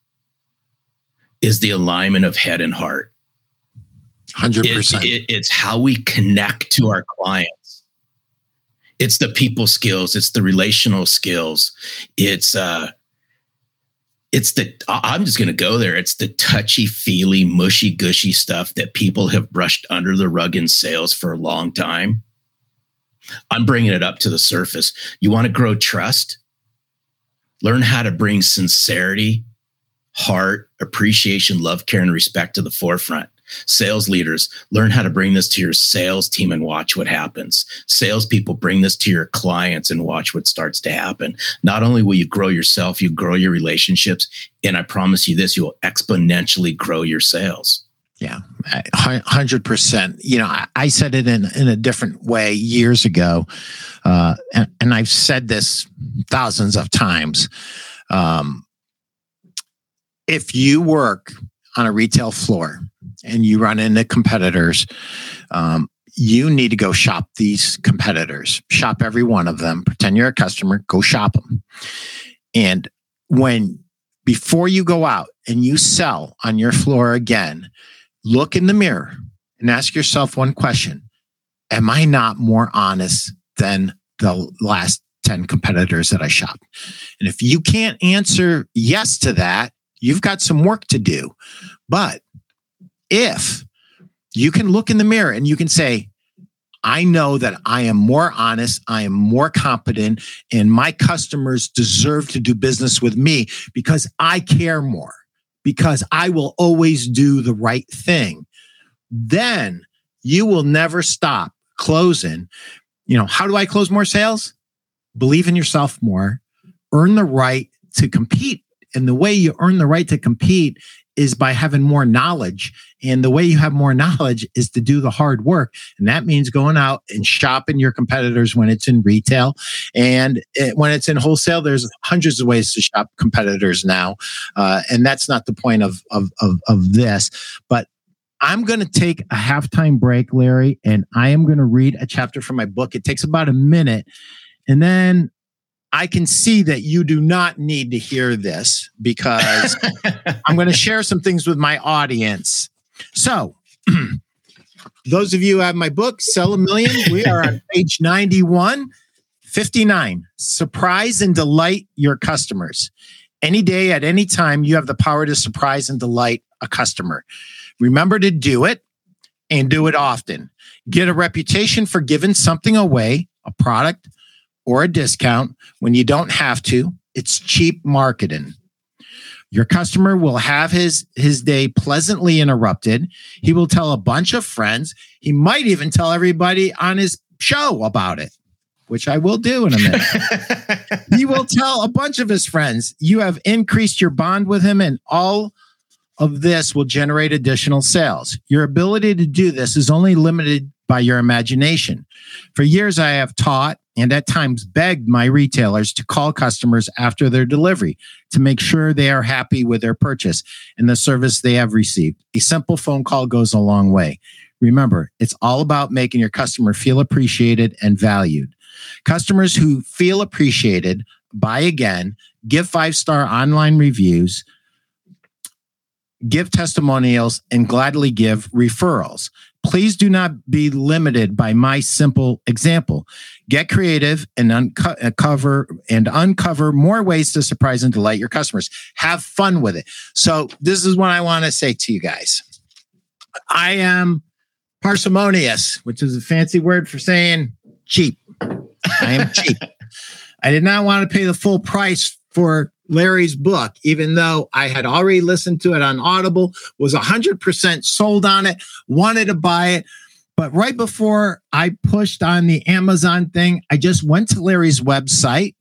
[1.41, 3.12] is the alignment of head and heart.
[4.35, 5.05] Hundred percent.
[5.05, 7.85] It's how we connect to our clients.
[8.99, 10.15] It's the people skills.
[10.15, 11.73] It's the relational skills.
[12.17, 12.91] It's uh,
[14.33, 15.95] it's the I'm just going to go there.
[15.95, 20.69] It's the touchy feely, mushy gushy stuff that people have brushed under the rug in
[20.69, 22.23] sales for a long time.
[23.51, 24.93] I'm bringing it up to the surface.
[25.21, 26.39] You want to grow trust?
[27.63, 29.45] Learn how to bring sincerity,
[30.13, 33.29] heart, appreciation, love, care, and respect to the forefront.
[33.67, 37.65] Sales leaders, learn how to bring this to your sales team and watch what happens.
[37.87, 41.37] Salespeople, bring this to your clients and watch what starts to happen.
[41.63, 44.29] Not only will you grow yourself, you grow your relationships.
[44.65, 47.85] And I promise you this, you will exponentially grow your sales.
[48.19, 48.39] Yeah,
[48.95, 50.21] hundred percent.
[50.21, 53.49] You know, I, I, said it in in a different way years ago,
[54.05, 55.89] uh, and, and I've said this
[56.31, 57.49] thousands of times.
[58.11, 58.65] Um,
[60.29, 61.33] if you work
[61.77, 62.81] on a retail floor
[63.25, 64.87] and you run into competitors,
[65.51, 70.29] um, you need to go shop these competitors, shop every one of them, pretend you're
[70.29, 71.63] a customer, go shop them.
[72.55, 72.89] And
[73.29, 73.79] when
[74.25, 77.71] before you go out and you sell on your floor again,
[78.25, 79.15] look in the mirror
[79.59, 81.03] and ask yourself one question
[81.71, 86.63] Am I not more honest than the last 10 competitors that I shopped?
[87.19, 91.31] And if you can't answer yes to that, you've got some work to do.
[91.89, 92.22] But
[93.13, 93.65] if
[94.35, 96.09] you can look in the mirror and you can say,
[96.83, 100.21] I know that I am more honest, I am more competent,
[100.53, 105.15] and my customers deserve to do business with me because I care more,
[105.63, 108.47] because I will always do the right thing.
[109.11, 109.83] Then
[110.23, 112.49] you will never stop closing.
[113.07, 114.55] You know, how do I close more sales?
[115.17, 116.41] Believe in yourself more,
[116.93, 118.65] earn the right to compete.
[118.95, 120.79] And the way you earn the right to compete
[121.17, 122.73] is by having more knowledge.
[123.03, 125.75] And the way you have more knowledge is to do the hard work.
[125.99, 129.55] And that means going out and shopping your competitors when it's in retail.
[129.95, 134.17] And it, when it's in wholesale, there's hundreds of ways to shop competitors now.
[134.57, 137.31] Uh, and that's not the point of, of, of, of this.
[137.69, 137.89] But
[138.41, 142.07] I'm going to take a halftime break, Larry, and I am going to read a
[142.07, 142.95] chapter from my book.
[142.95, 144.07] It takes about a minute.
[144.67, 145.31] And then
[145.93, 149.77] I can see that you do not need to hear this because
[150.47, 152.71] I'm going to share some things with my audience.
[153.13, 153.57] So,
[155.05, 158.89] those of you who have my book, Sell a Million, we are on page 91,
[159.43, 160.25] 59.
[160.37, 162.91] Surprise and delight your customers.
[163.43, 167.25] Any day, at any time, you have the power to surprise and delight a customer.
[167.81, 168.85] Remember to do it
[169.51, 170.49] and do it often.
[170.89, 174.09] Get a reputation for giving something away, a product,
[174.65, 176.93] or a discount when you don't have to.
[177.15, 178.55] It's cheap marketing.
[179.51, 183.09] Your customer will have his his day pleasantly interrupted.
[183.43, 184.95] He will tell a bunch of friends.
[185.21, 188.33] He might even tell everybody on his show about it,
[188.87, 190.01] which I will do in a minute.
[191.17, 192.95] he will tell a bunch of his friends.
[192.99, 195.53] You have increased your bond with him and all
[196.19, 198.39] of this will generate additional sales.
[198.49, 202.07] Your ability to do this is only limited by your imagination.
[202.55, 207.29] For years, I have taught and at times begged my retailers to call customers after
[207.29, 207.99] their delivery
[208.31, 210.43] to make sure they are happy with their purchase
[210.79, 212.23] and the service they have received.
[212.35, 214.19] A simple phone call goes a long way.
[214.61, 218.55] Remember, it's all about making your customer feel appreciated and valued.
[219.05, 224.45] Customers who feel appreciated buy again, give five star online reviews,
[226.29, 229.31] give testimonials, and gladly give referrals.
[229.65, 233.07] Please do not be limited by my simple example.
[233.49, 238.71] Get creative and uncover uh, and uncover more ways to surprise and delight your customers.
[238.97, 239.89] Have fun with it.
[240.15, 242.43] So this is what I want to say to you guys.
[243.49, 244.23] I am
[244.83, 247.53] parsimonious, which is a fancy word for saying
[247.87, 248.19] cheap.
[248.41, 249.57] I am cheap.
[250.43, 254.69] I did not want to pay the full price for Larry's book, even though I
[254.69, 259.69] had already listened to it on Audible, was 100% sold on it, wanted to buy
[259.69, 259.87] it.
[260.37, 265.55] But right before I pushed on the Amazon thing, I just went to Larry's website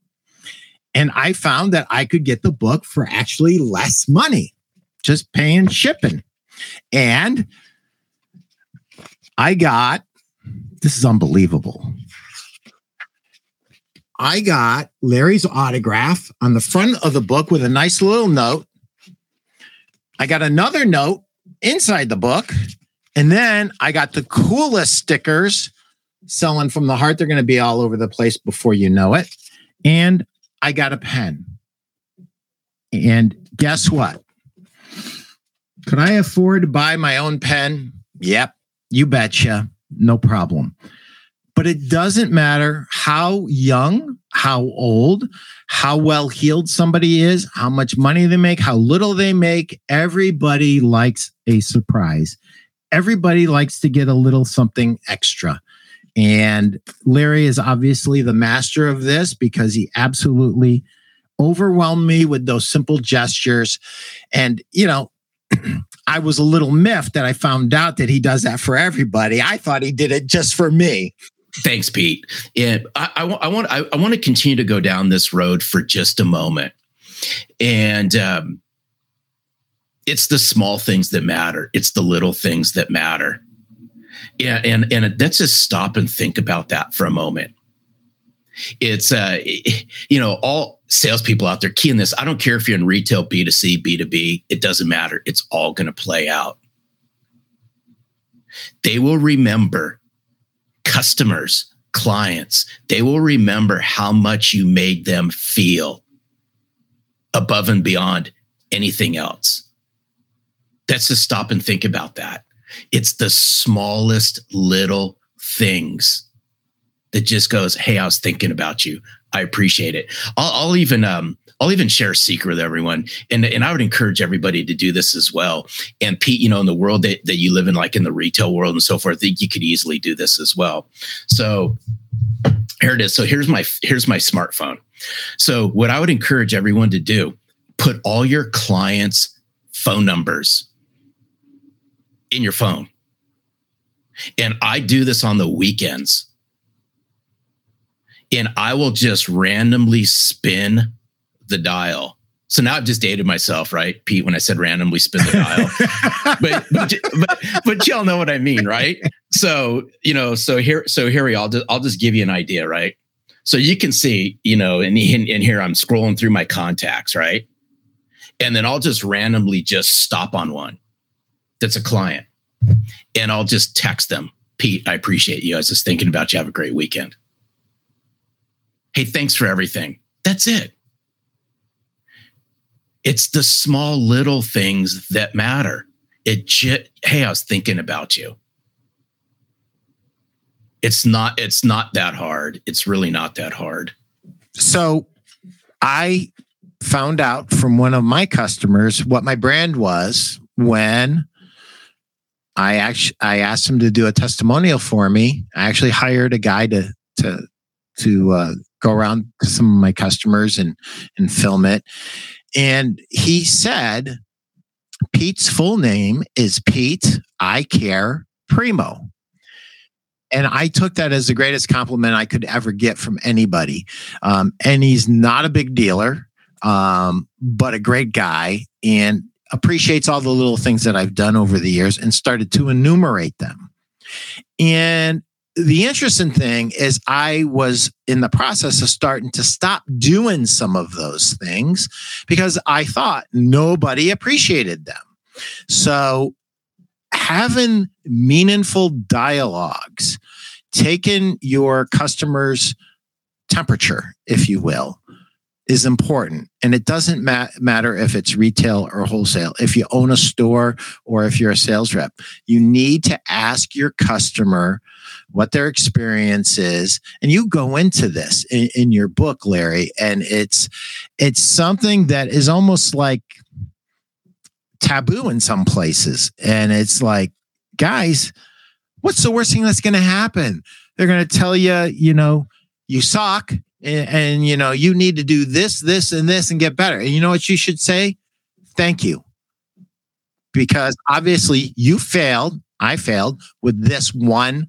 [0.94, 4.54] and I found that I could get the book for actually less money,
[5.02, 6.22] just paying shipping.
[6.92, 7.46] And
[9.38, 10.04] I got
[10.82, 11.92] this is unbelievable.
[14.22, 18.68] I got Larry's autograph on the front of the book with a nice little note.
[20.20, 21.24] I got another note
[21.60, 22.52] inside the book.
[23.16, 25.72] And then I got the coolest stickers
[26.26, 27.18] selling from the heart.
[27.18, 29.28] They're going to be all over the place before you know it.
[29.84, 30.24] And
[30.62, 31.44] I got a pen.
[32.92, 34.22] And guess what?
[35.86, 37.92] Could I afford to buy my own pen?
[38.20, 38.54] Yep,
[38.88, 39.68] you betcha.
[39.90, 40.76] No problem.
[41.54, 45.28] But it doesn't matter how young, how old,
[45.68, 49.80] how well heeled somebody is, how much money they make, how little they make.
[49.88, 52.38] Everybody likes a surprise.
[52.90, 55.60] Everybody likes to get a little something extra.
[56.16, 60.84] And Larry is obviously the master of this because he absolutely
[61.40, 63.78] overwhelmed me with those simple gestures.
[64.32, 65.10] And, you know,
[66.06, 69.40] I was a little miffed that I found out that he does that for everybody.
[69.40, 71.14] I thought he did it just for me.
[71.56, 72.24] Thanks, Pete.
[72.54, 75.62] Yeah, I, I, I want I, I, want to continue to go down this road
[75.62, 76.72] for just a moment,
[77.60, 78.62] and um,
[80.06, 81.68] it's the small things that matter.
[81.74, 83.42] It's the little things that matter.
[84.38, 87.54] Yeah, and and let's just stop and think about that for a moment.
[88.80, 89.38] It's uh,
[90.08, 92.14] you know, all salespeople out there keying this.
[92.18, 94.44] I don't care if you're in retail, B 2 C, B 2 B.
[94.48, 95.22] It doesn't matter.
[95.26, 96.58] It's all going to play out.
[98.82, 100.00] They will remember
[100.84, 106.02] customers, clients, they will remember how much you made them feel
[107.34, 108.32] above and beyond
[108.70, 109.68] anything else.
[110.88, 112.44] Let's just stop and think about that.
[112.90, 116.28] It's the smallest little things
[117.12, 119.00] that just goes, Hey, I was thinking about you.
[119.32, 120.12] I appreciate it.
[120.36, 123.06] I'll, I'll even um, I'll even share a secret with everyone.
[123.30, 125.68] And, and I would encourage everybody to do this as well.
[126.00, 128.10] And Pete, you know, in the world that, that you live in, like in the
[128.10, 130.88] retail world and so forth, you could easily do this as well.
[131.28, 131.78] So
[132.80, 133.14] here it is.
[133.14, 134.78] So here's my here's my smartphone.
[135.38, 137.38] So what I would encourage everyone to do,
[137.76, 139.28] put all your clients'
[139.72, 140.68] phone numbers
[142.32, 142.88] in your phone.
[144.36, 146.26] And I do this on the weekends.
[148.32, 150.92] And I will just randomly spin
[151.52, 152.18] the dial.
[152.48, 154.24] So now I've just dated myself, right, Pete?
[154.24, 156.94] When I said randomly spin the dial, but, but,
[157.26, 159.00] but but y'all know what I mean, right?
[159.30, 161.34] So you know, so here, so here we.
[161.34, 162.94] I'll just I'll just give you an idea, right?
[163.44, 167.14] So you can see, you know, and in, in here I'm scrolling through my contacts,
[167.14, 167.48] right?
[168.38, 170.78] And then I'll just randomly just stop on one
[171.60, 172.26] that's a client,
[173.14, 174.86] and I'll just text them, Pete.
[174.86, 175.54] I appreciate you.
[175.54, 176.38] I was just thinking about you.
[176.38, 177.16] Have a great weekend.
[178.94, 180.00] Hey, thanks for everything.
[180.22, 180.72] That's it.
[183.04, 185.86] It's the small little things that matter.
[186.24, 188.36] It just, hey, I was thinking about you.
[190.82, 192.60] It's not it's not that hard.
[192.66, 193.92] It's really not that hard.
[194.54, 195.06] So
[195.80, 196.32] I
[196.82, 201.26] found out from one of my customers what my brand was when
[202.56, 205.46] I actually I asked him to do a testimonial for me.
[205.54, 207.46] I actually hired a guy to to
[207.98, 210.76] to uh, go around to some of my customers and
[211.16, 211.84] and film it.
[212.54, 214.18] And he said,
[215.12, 219.08] Pete's full name is Pete I Care Primeau.
[220.30, 223.86] And I took that as the greatest compliment I could ever get from anybody.
[224.22, 226.26] Um, and he's not a big dealer,
[226.62, 231.58] um, but a great guy and appreciates all the little things that I've done over
[231.58, 233.70] the years and started to enumerate them.
[234.58, 235.22] And
[235.56, 240.76] the interesting thing is I was in the process of starting to stop doing some
[240.76, 241.88] of those things
[242.26, 245.02] because I thought nobody appreciated them.
[245.68, 246.34] So
[247.12, 250.18] having meaningful dialogues,
[250.72, 252.74] taking your customers'
[253.50, 255.00] temperature, if you will,
[255.68, 256.48] is important.
[256.62, 259.52] And it doesn't ma- matter if it's retail or wholesale.
[259.60, 262.12] If you own a store or if you're a sales rep,
[262.46, 264.80] you need to ask your customer
[265.32, 267.00] what their experience is.
[267.20, 270.68] And you go into this in, in your book, Larry, and it's
[271.18, 273.22] it's something that is almost like
[274.82, 276.32] taboo in some places.
[276.44, 277.32] And it's like,
[277.76, 278.32] guys,
[279.00, 280.62] what's the worst thing that's going to happen?
[280.96, 282.46] They're going to tell you, you know,
[282.88, 283.52] you suck
[283.82, 286.98] and, and, you know, you need to do this, this, and this and get better.
[286.98, 288.18] And you know what you should say?
[288.76, 289.24] Thank you.
[290.52, 292.60] Because obviously you failed.
[292.78, 294.66] I failed with this one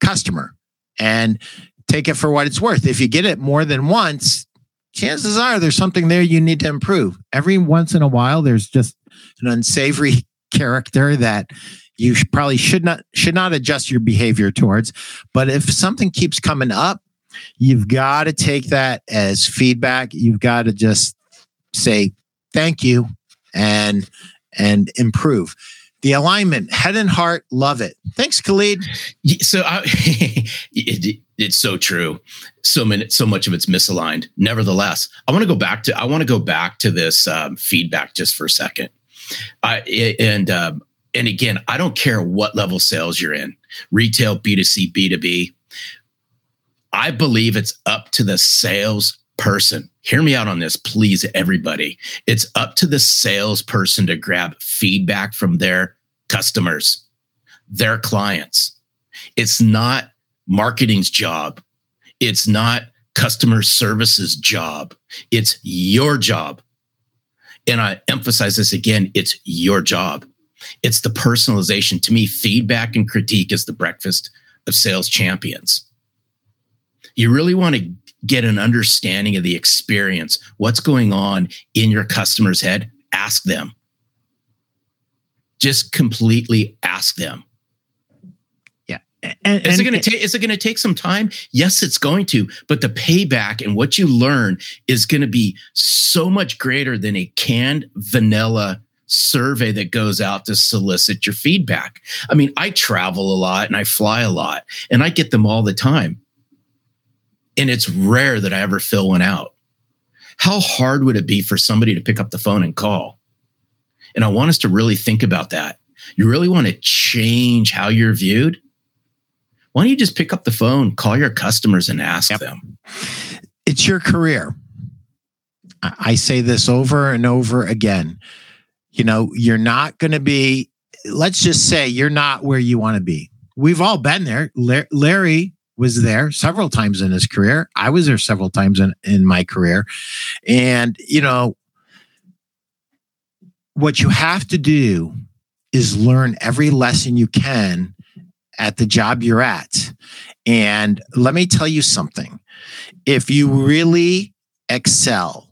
[0.00, 0.54] customer
[0.98, 1.40] and
[1.88, 2.86] take it for what it's worth.
[2.86, 4.46] If you get it more than once,
[4.94, 7.16] chances are there's something there you need to improve.
[7.32, 8.96] Every once in a while, there's just
[9.40, 10.24] an unsavory
[10.54, 11.50] character that
[11.98, 14.92] you probably should not should not adjust your behavior towards.
[15.32, 17.00] But if something keeps coming up,
[17.58, 20.12] you've got to take that as feedback.
[20.12, 21.16] You've got to just
[21.74, 22.12] say
[22.52, 23.08] thank you
[23.54, 24.08] and
[24.56, 25.54] and improve.
[26.06, 27.96] The alignment, head and heart, love it.
[28.12, 28.84] Thanks, Khalid.
[29.40, 29.82] So I,
[30.70, 32.20] it, it's so true.
[32.62, 34.28] So many, so much of it's misaligned.
[34.36, 37.56] Nevertheless, I want to go back to I want to go back to this um,
[37.56, 38.90] feedback just for a second.
[39.64, 39.80] I
[40.20, 40.80] and um,
[41.12, 43.56] and again, I don't care what level sales you're in,
[43.90, 45.56] retail, B2C, B2B.
[46.92, 49.90] I believe it's up to the sales person.
[50.02, 51.98] Hear me out on this, please, everybody.
[52.28, 55.95] It's up to the salesperson to grab feedback from their
[56.28, 57.04] customers,
[57.68, 58.78] their clients.
[59.36, 60.10] It's not
[60.46, 61.60] marketing's job.
[62.20, 62.82] It's not
[63.14, 64.94] customer services job.
[65.30, 66.62] It's your job.
[67.66, 70.24] And I emphasize this again it's your job.
[70.82, 72.00] It's the personalization.
[72.02, 74.30] To me, feedback and critique is the breakfast
[74.66, 75.84] of sales champions.
[77.14, 77.92] You really want to
[78.26, 83.72] get an understanding of the experience, what's going on in your customer's head, ask them.
[85.66, 87.42] Just completely ask them.
[88.86, 88.98] Yeah.
[89.42, 91.30] And, is it going to take is it going to take some time?
[91.50, 95.56] Yes, it's going to, but the payback and what you learn is going to be
[95.72, 102.00] so much greater than a canned vanilla survey that goes out to solicit your feedback.
[102.30, 105.46] I mean, I travel a lot and I fly a lot and I get them
[105.46, 106.20] all the time.
[107.56, 109.54] And it's rare that I ever fill one out.
[110.36, 113.15] How hard would it be for somebody to pick up the phone and call?
[114.16, 115.78] And I want us to really think about that.
[116.16, 118.60] You really want to change how you're viewed?
[119.72, 122.40] Why don't you just pick up the phone, call your customers, and ask yep.
[122.40, 122.78] them?
[123.66, 124.56] It's your career.
[125.82, 128.18] I say this over and over again.
[128.90, 130.70] You know, you're not going to be,
[131.04, 133.30] let's just say you're not where you want to be.
[133.54, 134.50] We've all been there.
[134.56, 137.68] Larry was there several times in his career.
[137.76, 139.84] I was there several times in, in my career.
[140.46, 141.56] And, you know,
[143.76, 145.12] what you have to do
[145.70, 147.94] is learn every lesson you can
[148.58, 149.92] at the job you're at.
[150.46, 152.40] And let me tell you something
[153.04, 154.32] if you really
[154.70, 155.50] excel,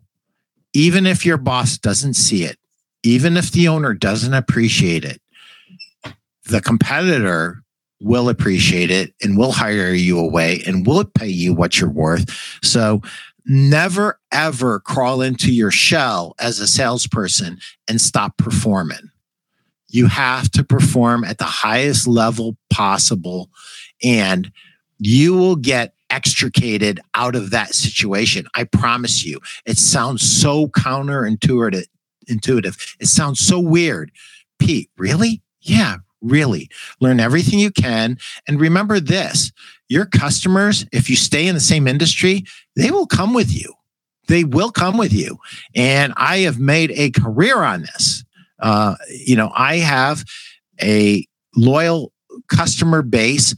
[0.72, 2.57] even if your boss doesn't see it,
[3.03, 5.20] even if the owner doesn't appreciate it,
[6.47, 7.62] the competitor
[8.01, 12.59] will appreciate it and will hire you away and will pay you what you're worth.
[12.62, 13.03] So
[13.47, 19.11] never ever crawl into your shell as a salesperson and stop performing.
[19.89, 23.51] You have to perform at the highest level possible
[24.03, 24.51] and
[24.99, 28.47] you will get extricated out of that situation.
[28.55, 29.41] I promise you.
[29.67, 31.87] It sounds so counterintuitive.
[32.27, 32.97] Intuitive.
[33.01, 34.11] It sounds so weird.
[34.59, 35.43] Pete, really?
[35.61, 36.71] Yeah, really
[37.01, 38.19] learn everything you can
[38.49, 39.53] and remember this
[39.89, 42.45] your customers if you stay in the same industry
[42.76, 43.72] they will come with you.
[44.26, 45.39] They will come with you.
[45.74, 48.24] And i have made a career on this.
[48.61, 50.24] Uh, you know i have
[50.82, 51.26] a
[51.57, 52.12] loyal
[52.49, 53.55] customer base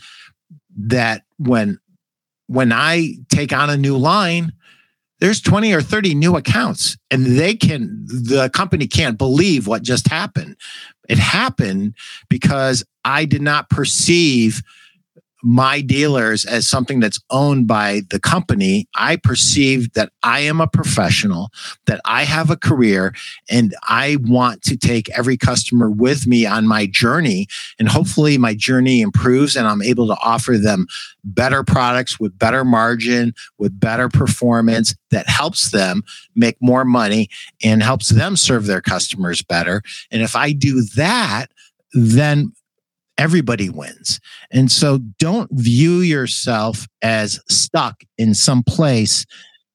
[0.76, 1.78] that when
[2.46, 4.52] when i take on a new line
[5.18, 10.08] there's 20 or 30 new accounts and they can the company can't believe what just
[10.08, 10.56] happened.
[11.08, 11.94] It happened
[12.28, 14.62] because i did not perceive
[15.48, 18.88] my dealers as something that's owned by the company.
[18.96, 21.50] I perceive that I am a professional,
[21.86, 23.14] that I have a career,
[23.48, 27.46] and I want to take every customer with me on my journey.
[27.78, 30.88] And hopefully, my journey improves and I'm able to offer them
[31.22, 36.02] better products with better margin, with better performance that helps them
[36.34, 37.28] make more money
[37.62, 39.80] and helps them serve their customers better.
[40.10, 41.52] And if I do that,
[41.92, 42.52] then
[43.18, 44.20] everybody wins.
[44.50, 49.24] And so don't view yourself as stuck in some place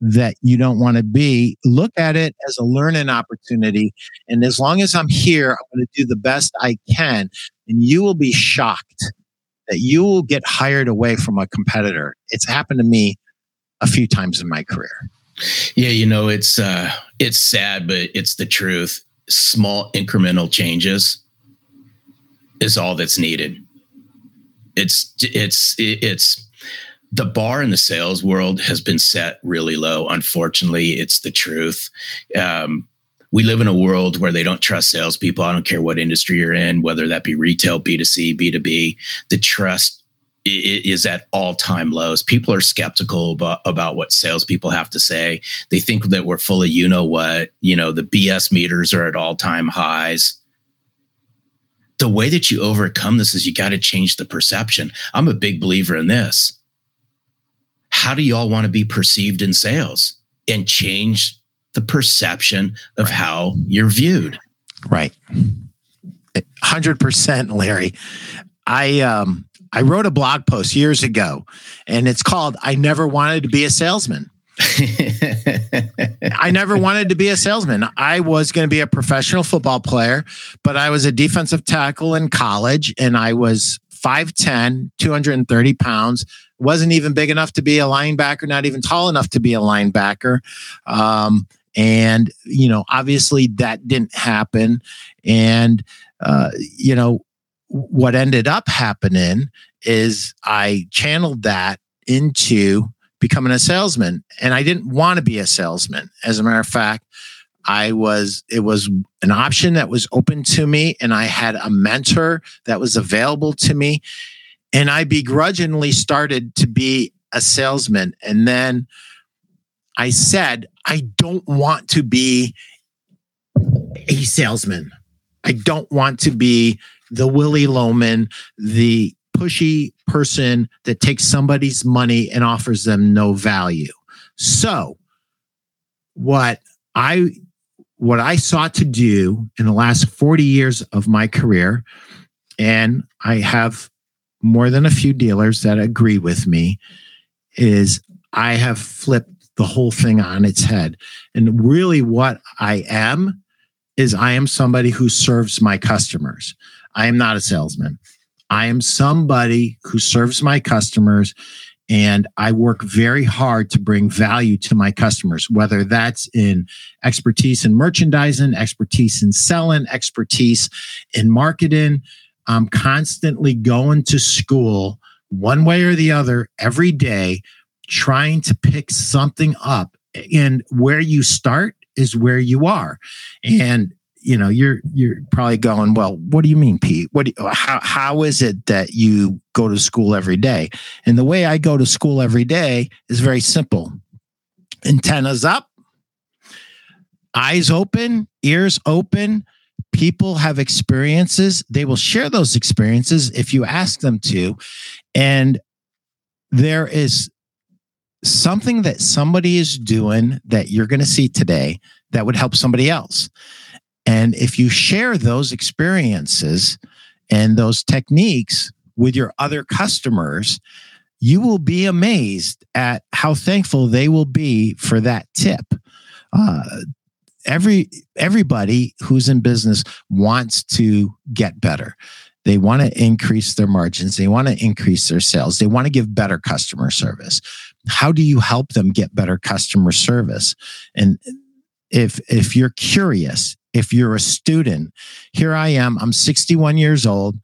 [0.02, 3.94] that you don't want to be, look at it as a learning opportunity.
[4.28, 7.30] And as long as I'm here, I'm going to do the best I can.
[7.68, 9.14] And you will be shocked
[9.68, 12.16] that you will get hired away from a competitor.
[12.30, 13.16] It's happened to me
[13.80, 15.10] a few times in my career.
[15.76, 19.04] Yeah, you know, it's uh it's sad, but it's the truth.
[19.30, 21.21] Small incremental changes
[22.62, 23.58] is all that's needed.
[24.76, 26.48] It's it's it's
[27.12, 30.08] the bar in the sales world has been set really low.
[30.08, 31.90] Unfortunately, it's the truth.
[32.38, 32.88] Um,
[33.34, 35.44] we live in a world where they don't trust salespeople.
[35.44, 38.98] I don't care what industry you're in, whether that be retail, B2C, B2B.
[39.30, 40.04] The trust
[40.44, 42.24] is at all time lows.
[42.24, 45.42] People are skeptical about, about what salespeople have to say.
[45.70, 49.06] They think that we're full of you know what, you know, the BS meters are
[49.06, 50.38] at all time highs.
[52.02, 54.92] The way that you overcome this is you got to change the perception.
[55.14, 56.58] I'm a big believer in this.
[57.92, 60.16] How do y'all want to be perceived in sales
[60.48, 61.40] and change
[61.76, 63.14] the perception of right.
[63.14, 64.40] how you're viewed?
[64.90, 65.14] Right.
[66.34, 67.94] 100% larry.
[68.66, 71.46] I um i wrote a blog post years ago
[71.86, 74.31] and it's called i never wanted to be a salesman
[76.40, 77.86] I never wanted to be a salesman.
[77.98, 80.24] I was going to be a professional football player,
[80.64, 86.26] but I was a defensive tackle in college and I was 5'10, 230 pounds,
[86.60, 89.60] wasn't even big enough to be a linebacker, not even tall enough to be a
[89.60, 90.40] linebacker.
[90.86, 94.82] Um, and, you know, obviously that didn't happen.
[95.24, 95.84] And,
[96.20, 97.26] uh, you know,
[97.68, 99.50] what ended up happening
[99.84, 102.90] is I channeled that into
[103.22, 104.26] becoming a salesman.
[104.42, 106.10] And I didn't want to be a salesman.
[106.26, 107.06] As a matter of fact,
[107.66, 108.90] I was, it was
[109.22, 113.54] an option that was open to me, and I had a mentor that was available
[113.54, 114.02] to me.
[114.74, 118.16] And I begrudgingly started to be a salesman.
[118.24, 118.88] And then
[119.98, 122.56] I said, I don't want to be
[124.08, 124.92] a salesman.
[125.44, 126.80] I don't want to be
[127.12, 133.92] the Willy Loman, the pushy person that takes somebody's money and offers them no value.
[134.38, 134.98] So,
[136.14, 136.60] what
[136.96, 137.32] I
[137.98, 141.84] what I sought to do in the last 40 years of my career,
[142.58, 143.90] and I have
[144.42, 146.80] more than a few dealers that agree with me,
[147.58, 148.02] is
[148.34, 150.98] I have flipped the whole thing on its head.
[151.36, 153.44] And really, what I am
[153.98, 156.56] is I am somebody who serves my customers.
[156.96, 158.00] I am not a salesman.
[158.52, 161.34] I am somebody who serves my customers
[161.90, 166.68] and I work very hard to bring value to my customers, whether that's in
[167.04, 170.70] expertise in merchandising, expertise in selling, expertise
[171.14, 172.02] in marketing.
[172.48, 175.00] I'm constantly going to school
[175.30, 177.42] one way or the other every day,
[177.88, 179.96] trying to pick something up.
[180.34, 183.00] And where you start is where you are.
[183.44, 187.10] And you know you're you're probably going well what do you mean pete?
[187.12, 190.70] What you, how how is it that you go to school every day?
[191.06, 193.92] And the way i go to school every day is very simple.
[194.86, 195.68] Antennas up
[197.34, 199.46] eyes open ears open.
[199.92, 201.64] People have experiences.
[201.70, 204.58] They will share those experiences if you ask them to.
[205.14, 205.60] And
[206.52, 207.30] there is
[208.24, 211.80] something that somebody is doing that you're going to see today
[212.12, 213.30] that would help somebody else
[214.06, 216.78] and if you share those experiences
[217.30, 220.60] and those techniques with your other customers,
[221.20, 225.66] you will be amazed at how thankful they will be for that tip.
[226.34, 226.64] Uh,
[227.46, 231.96] every everybody who's in business wants to get better.
[232.44, 234.18] They want to increase their margins.
[234.18, 235.60] They want to increase their sales.
[235.60, 237.40] They want to give better customer service.
[237.88, 240.56] How do you help them get better customer service?
[240.96, 241.20] And
[241.92, 244.94] if if you're curious if you're a student,
[245.34, 247.38] here I am, I'm 61 years old,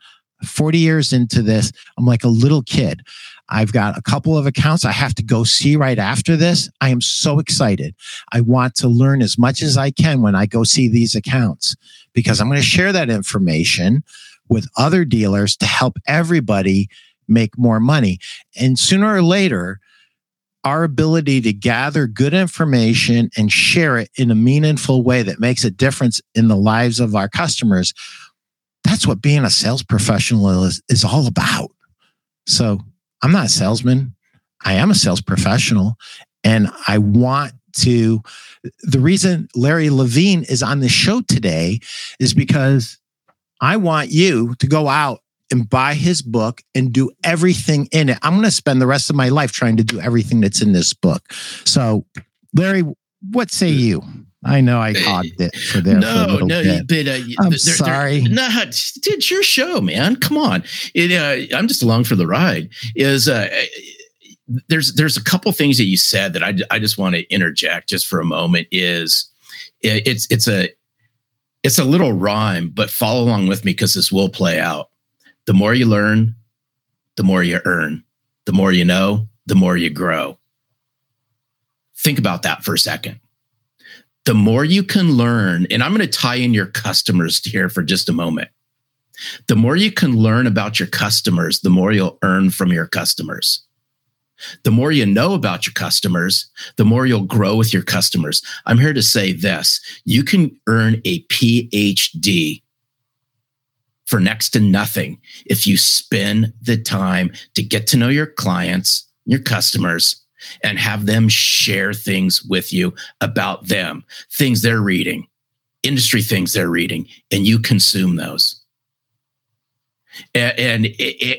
[0.43, 3.01] 40 years into this, I'm like a little kid.
[3.49, 6.69] I've got a couple of accounts I have to go see right after this.
[6.81, 7.95] I am so excited.
[8.33, 11.75] I want to learn as much as I can when I go see these accounts
[12.13, 14.03] because I'm going to share that information
[14.49, 16.89] with other dealers to help everybody
[17.27, 18.19] make more money.
[18.59, 19.79] And sooner or later,
[20.67, 25.63] our ability to gather good information and share it in a meaningful way that makes
[25.63, 27.93] a difference in the lives of our customers
[28.83, 31.71] that's what being a sales professional is, is all about.
[32.47, 32.79] So
[33.21, 34.15] i'm not a salesman.
[34.63, 35.97] I am a sales professional
[36.43, 38.21] and i want to
[38.81, 41.79] the reason larry levine is on the show today
[42.19, 42.97] is because
[43.61, 45.19] i want you to go out
[45.51, 48.17] and buy his book and do everything in it.
[48.21, 50.73] I'm going to spend the rest of my life trying to do everything that's in
[50.73, 51.31] this book.
[51.65, 52.05] So
[52.53, 52.83] Larry,
[53.31, 54.03] what say you?
[54.45, 55.97] I know I hogged it for there.
[55.99, 56.87] No, for no, bit.
[56.87, 58.19] but uh, I'm they're- sorry.
[58.21, 60.15] they're- no, it's your show, man.
[60.17, 62.69] Come on, it, uh, I'm just along for the ride.
[62.95, 63.49] Is uh,
[64.69, 67.89] there's there's a couple things that you said that I, I just want to interject
[67.89, 68.67] just for a moment.
[68.71, 69.29] Is
[69.81, 70.69] it, it's it's a
[71.63, 74.89] it's a little rhyme, but follow along with me because this will play out.
[75.47, 76.35] The more you learn,
[77.15, 78.03] the more you earn.
[78.45, 80.37] The more you know, the more you grow.
[81.97, 83.19] Think about that for a second
[84.27, 87.81] the more you can learn, and I'm going to tie in your customers here for
[87.81, 88.49] just a moment.
[89.47, 93.63] The more you can learn about your customers, the more you'll earn from your customers.
[94.63, 96.45] The more you know about your customers,
[96.75, 98.41] the more you'll grow with your customers.
[98.65, 102.61] I'm here to say this you can earn a PhD
[104.07, 109.05] for next to nothing if you spend the time to get to know your clients,
[109.25, 110.23] your customers,
[110.63, 115.27] and have them share things with you about them, things they're reading,
[115.83, 118.59] industry things they're reading, and you consume those.
[120.33, 120.85] And, and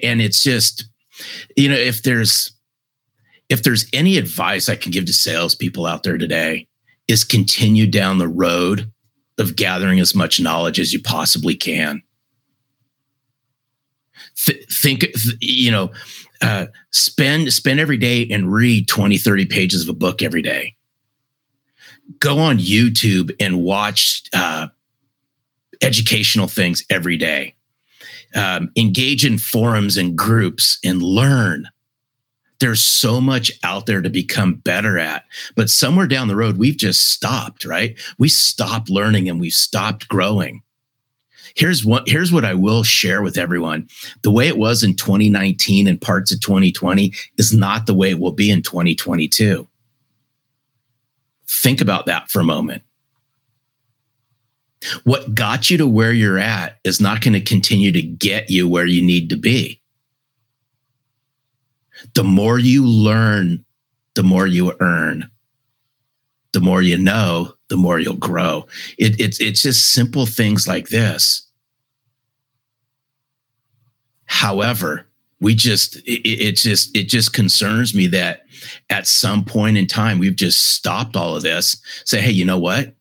[0.03, 0.85] and it's just,
[1.57, 2.53] you know, if there's
[3.49, 6.69] if there's any advice I can give to salespeople out there today,
[7.09, 8.93] is continue down the road
[9.39, 12.03] of gathering as much knowledge as you possibly can.
[14.45, 15.07] Th- think,
[15.41, 15.91] you know,
[16.41, 20.77] uh, spend spend every day and read 20 30 pages of a book every day.
[22.21, 24.69] Go on youtube and watch uh,
[25.83, 27.55] educational things every day.
[28.35, 31.69] Um, engage in forums and groups and learn.
[32.61, 35.25] There's so much out there to become better at
[35.57, 37.99] but somewhere down the road we've just stopped right?
[38.19, 40.63] We stopped learning and we've stopped growing
[41.59, 43.89] here's what here's what I will share with everyone.
[44.23, 48.21] The way it was in 2019 and parts of 2020 is not the way it
[48.21, 49.69] will be in 2022.
[51.49, 52.83] Think about that for a moment.
[55.03, 58.69] What got you to where you're at is not going to continue to get you
[58.69, 59.81] where you need to be.
[62.15, 63.65] The more you learn,
[64.15, 65.29] the more you earn.
[66.53, 68.67] The more you know, the more you'll grow.
[68.97, 71.48] It, it's it's just simple things like this.
[74.29, 75.07] However,
[75.41, 78.43] we just it, it just it just concerns me that
[78.91, 81.81] at some point in time we've just stopped all of this.
[82.05, 82.95] Say, hey, you know what?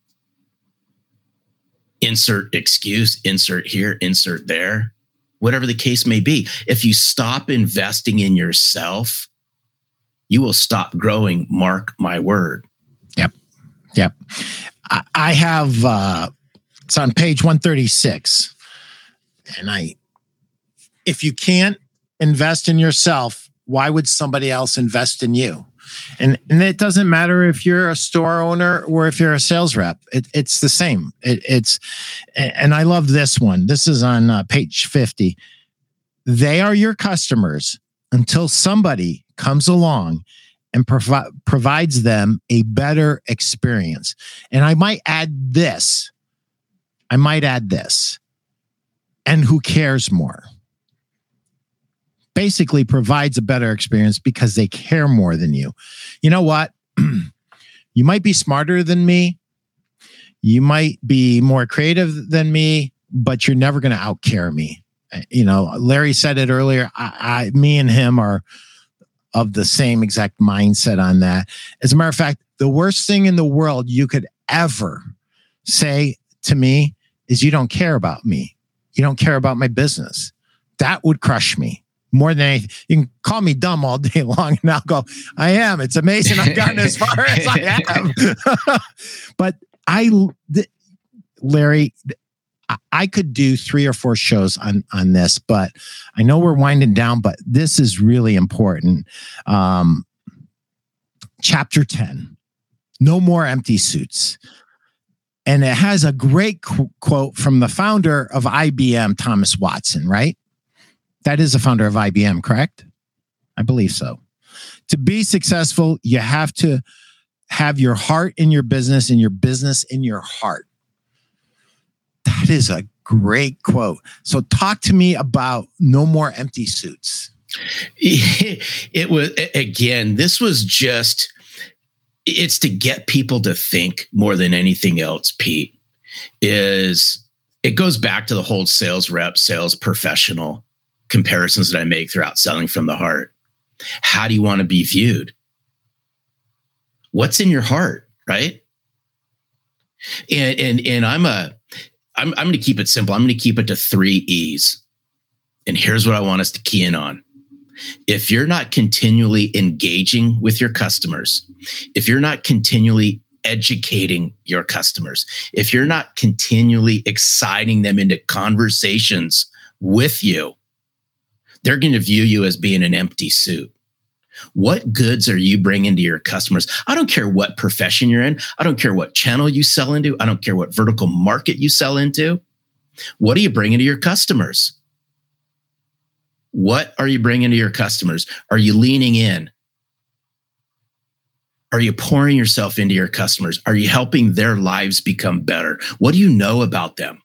[2.00, 4.94] Insert excuse, insert here, insert there,
[5.40, 6.48] whatever the case may be.
[6.66, 9.28] If you stop investing in yourself,
[10.28, 11.46] you will stop growing.
[11.50, 12.64] Mark my word.
[13.94, 14.12] Yep.
[14.90, 16.30] I, I have uh
[16.88, 18.54] it's on page 136.
[19.58, 19.96] And I
[21.08, 21.78] if you can't
[22.20, 25.66] invest in yourself, why would somebody else invest in you?
[26.18, 29.74] And and it doesn't matter if you're a store owner or if you're a sales
[29.74, 29.98] rep.
[30.12, 31.12] It, it's the same.
[31.22, 31.80] It, it's
[32.36, 33.66] and I love this one.
[33.66, 35.36] This is on uh, page 50.
[36.26, 37.80] They are your customers
[38.12, 40.24] until somebody comes along
[40.74, 44.14] and provi- provides them a better experience.
[44.50, 46.12] And I might add this.
[47.08, 48.18] I might add this.
[49.24, 50.44] And who cares more?
[52.38, 55.72] Basically provides a better experience because they care more than you.
[56.22, 56.72] You know what?
[57.94, 59.38] you might be smarter than me.
[60.40, 64.84] You might be more creative than me, but you're never going to outcare me.
[65.30, 66.92] You know, Larry said it earlier.
[66.94, 68.44] I, I, me and him are
[69.34, 71.48] of the same exact mindset on that.
[71.82, 75.02] As a matter of fact, the worst thing in the world you could ever
[75.64, 76.94] say to me
[77.26, 78.56] is you don't care about me.
[78.92, 80.32] You don't care about my business.
[80.78, 81.82] That would crush me
[82.12, 82.70] more than anything.
[82.88, 85.04] You can call me dumb all day long and I'll go,
[85.36, 85.80] I am.
[85.80, 88.82] It's amazing I've gotten as far as I have.
[89.36, 89.56] but
[89.86, 90.10] I,
[90.52, 90.68] th-
[91.40, 91.94] Larry,
[92.92, 95.72] I could do three or four shows on on this, but
[96.16, 97.20] I know we're winding down.
[97.20, 99.06] But this is really important.
[99.46, 100.04] Um,
[101.40, 102.36] chapter ten:
[103.00, 104.38] No more empty suits,
[105.46, 110.06] and it has a great qu- quote from the founder of IBM, Thomas Watson.
[110.06, 110.36] Right?
[111.24, 112.84] That is the founder of IBM, correct?
[113.56, 114.20] I believe so.
[114.88, 116.80] To be successful, you have to
[117.48, 120.66] have your heart in your business and your business in your heart.
[122.24, 123.98] That is a great quote.
[124.22, 127.30] So, talk to me about no more empty suits.
[128.00, 131.32] It was, again, this was just,
[132.26, 135.74] it's to get people to think more than anything else, Pete,
[136.42, 137.26] is
[137.62, 140.64] it goes back to the whole sales rep, sales professional
[141.08, 143.32] comparisons that I make throughout selling from the heart.
[144.02, 145.32] How do you want to be viewed?
[147.12, 148.62] What's in your heart, right?
[150.30, 151.54] And and and I'm a
[152.16, 153.14] I'm I'm going to keep it simple.
[153.14, 154.82] I'm going to keep it to 3 E's.
[155.66, 157.22] And here's what I want us to key in on.
[158.06, 161.48] If you're not continually engaging with your customers,
[161.94, 169.46] if you're not continually educating your customers, if you're not continually exciting them into conversations
[169.80, 170.54] with you,
[171.68, 173.70] they're going to view you as being an empty suit.
[174.54, 176.66] What goods are you bringing to your customers?
[176.86, 178.40] I don't care what profession you're in.
[178.56, 180.16] I don't care what channel you sell into.
[180.18, 182.40] I don't care what vertical market you sell into.
[183.18, 184.72] What are you bringing to your customers?
[186.52, 188.24] What are you bringing to your customers?
[188.50, 189.50] Are you leaning in?
[191.70, 193.60] Are you pouring yourself into your customers?
[193.66, 195.78] Are you helping their lives become better?
[195.98, 197.20] What do you know about them?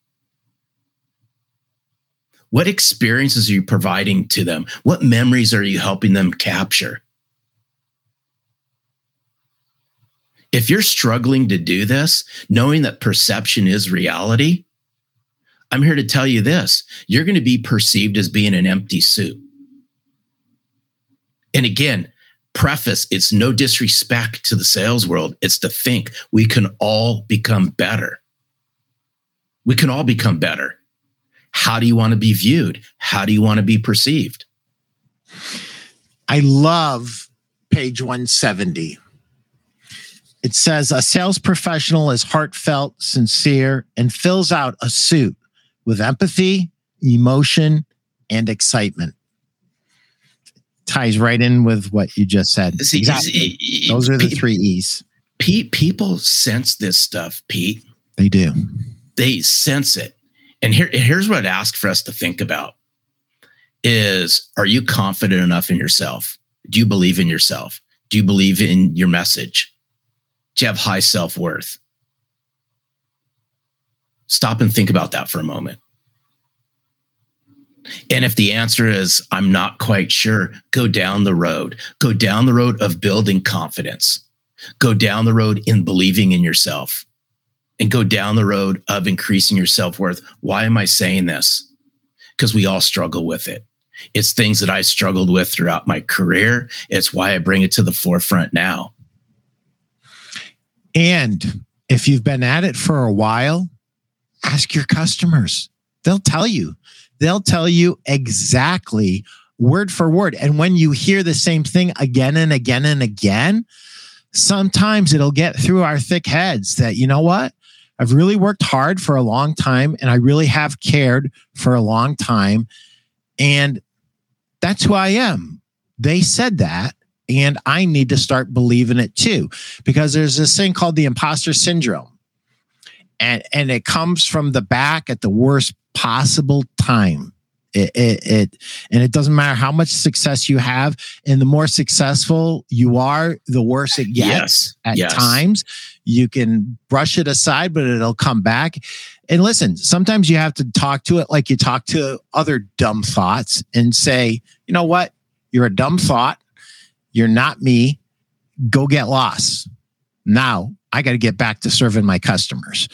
[2.54, 4.68] What experiences are you providing to them?
[4.84, 7.01] What memories are you helping them capture?
[10.51, 14.66] If you're struggling to do this, knowing that perception is reality,
[15.72, 19.01] I'm here to tell you this you're going to be perceived as being an empty
[19.01, 19.41] suit.
[21.56, 22.14] And again,
[22.54, 27.70] preface it's no disrespect to the sales world, it's to think we can all become
[27.70, 28.22] better.
[29.66, 30.78] We can all become better.
[31.54, 32.82] How do you want to be viewed?
[32.97, 34.45] How do you want to be perceived?
[36.28, 37.30] I love
[37.70, 38.99] page 170
[40.43, 45.36] it says a sales professional is heartfelt, sincere, and fills out a suit
[45.86, 46.70] with empathy,
[47.01, 47.86] emotion,
[48.30, 49.16] and excitement.
[50.86, 52.80] Ties right in with what you just said.
[52.82, 53.58] See, exactly.
[53.88, 55.01] Those are the three E's.
[55.39, 57.82] Pete, people sense this stuff, Pete.
[58.18, 58.51] They do.
[59.16, 60.18] They sense it.
[60.64, 62.76] And here, here's what I'd ask for us to think about
[63.84, 66.38] is are you confident enough in yourself?
[66.70, 67.82] Do you believe in yourself?
[68.09, 69.76] Do you believe in your message?
[70.55, 71.78] Do you have high self worth?
[74.28, 75.80] Stop and think about that for a moment.
[78.09, 81.78] And if the answer is, I'm not quite sure, go down the road.
[81.99, 84.24] Go down the road of building confidence.
[84.80, 87.05] Go down the road in believing in yourself
[87.80, 90.21] and go down the road of increasing your self worth.
[90.41, 91.69] Why am I saying this?
[92.36, 93.65] Because we all struggle with it.
[94.13, 96.69] It's things that I struggled with throughout my career.
[96.89, 98.93] It's why I bring it to the forefront now.
[100.95, 103.69] And if you've been at it for a while,
[104.43, 105.69] ask your customers.
[106.03, 106.76] They'll tell you.
[107.19, 109.24] They'll tell you exactly
[109.57, 110.36] word for word.
[110.36, 113.65] And when you hear the same thing again and again and again,
[114.34, 117.53] sometimes it'll get through our thick heads that, you know what?
[117.99, 121.81] I've really worked hard for a long time and I really have cared for a
[121.81, 122.67] long time.
[123.39, 123.81] And
[124.61, 125.61] that's who I am.
[125.99, 126.95] They said that.
[127.29, 129.49] And I need to start believing it too,
[129.85, 132.19] because there's this thing called the imposter syndrome.
[133.19, 137.32] And, and it comes from the back at the worst possible time.
[137.74, 140.95] It, it, it, and it doesn't matter how much success you have
[141.26, 144.76] and the more successful you are the worse it gets yes.
[144.86, 145.13] at yes.
[145.13, 145.63] times
[146.05, 148.76] you can brush it aside but it'll come back
[149.28, 153.01] and listen sometimes you have to talk to it like you talk to other dumb
[153.01, 155.11] thoughts and say you know what
[155.51, 156.38] you're a dumb thought
[157.13, 157.99] you're not me.
[158.69, 159.69] Go get lost.
[160.26, 162.89] Now I got to get back to serving my customers.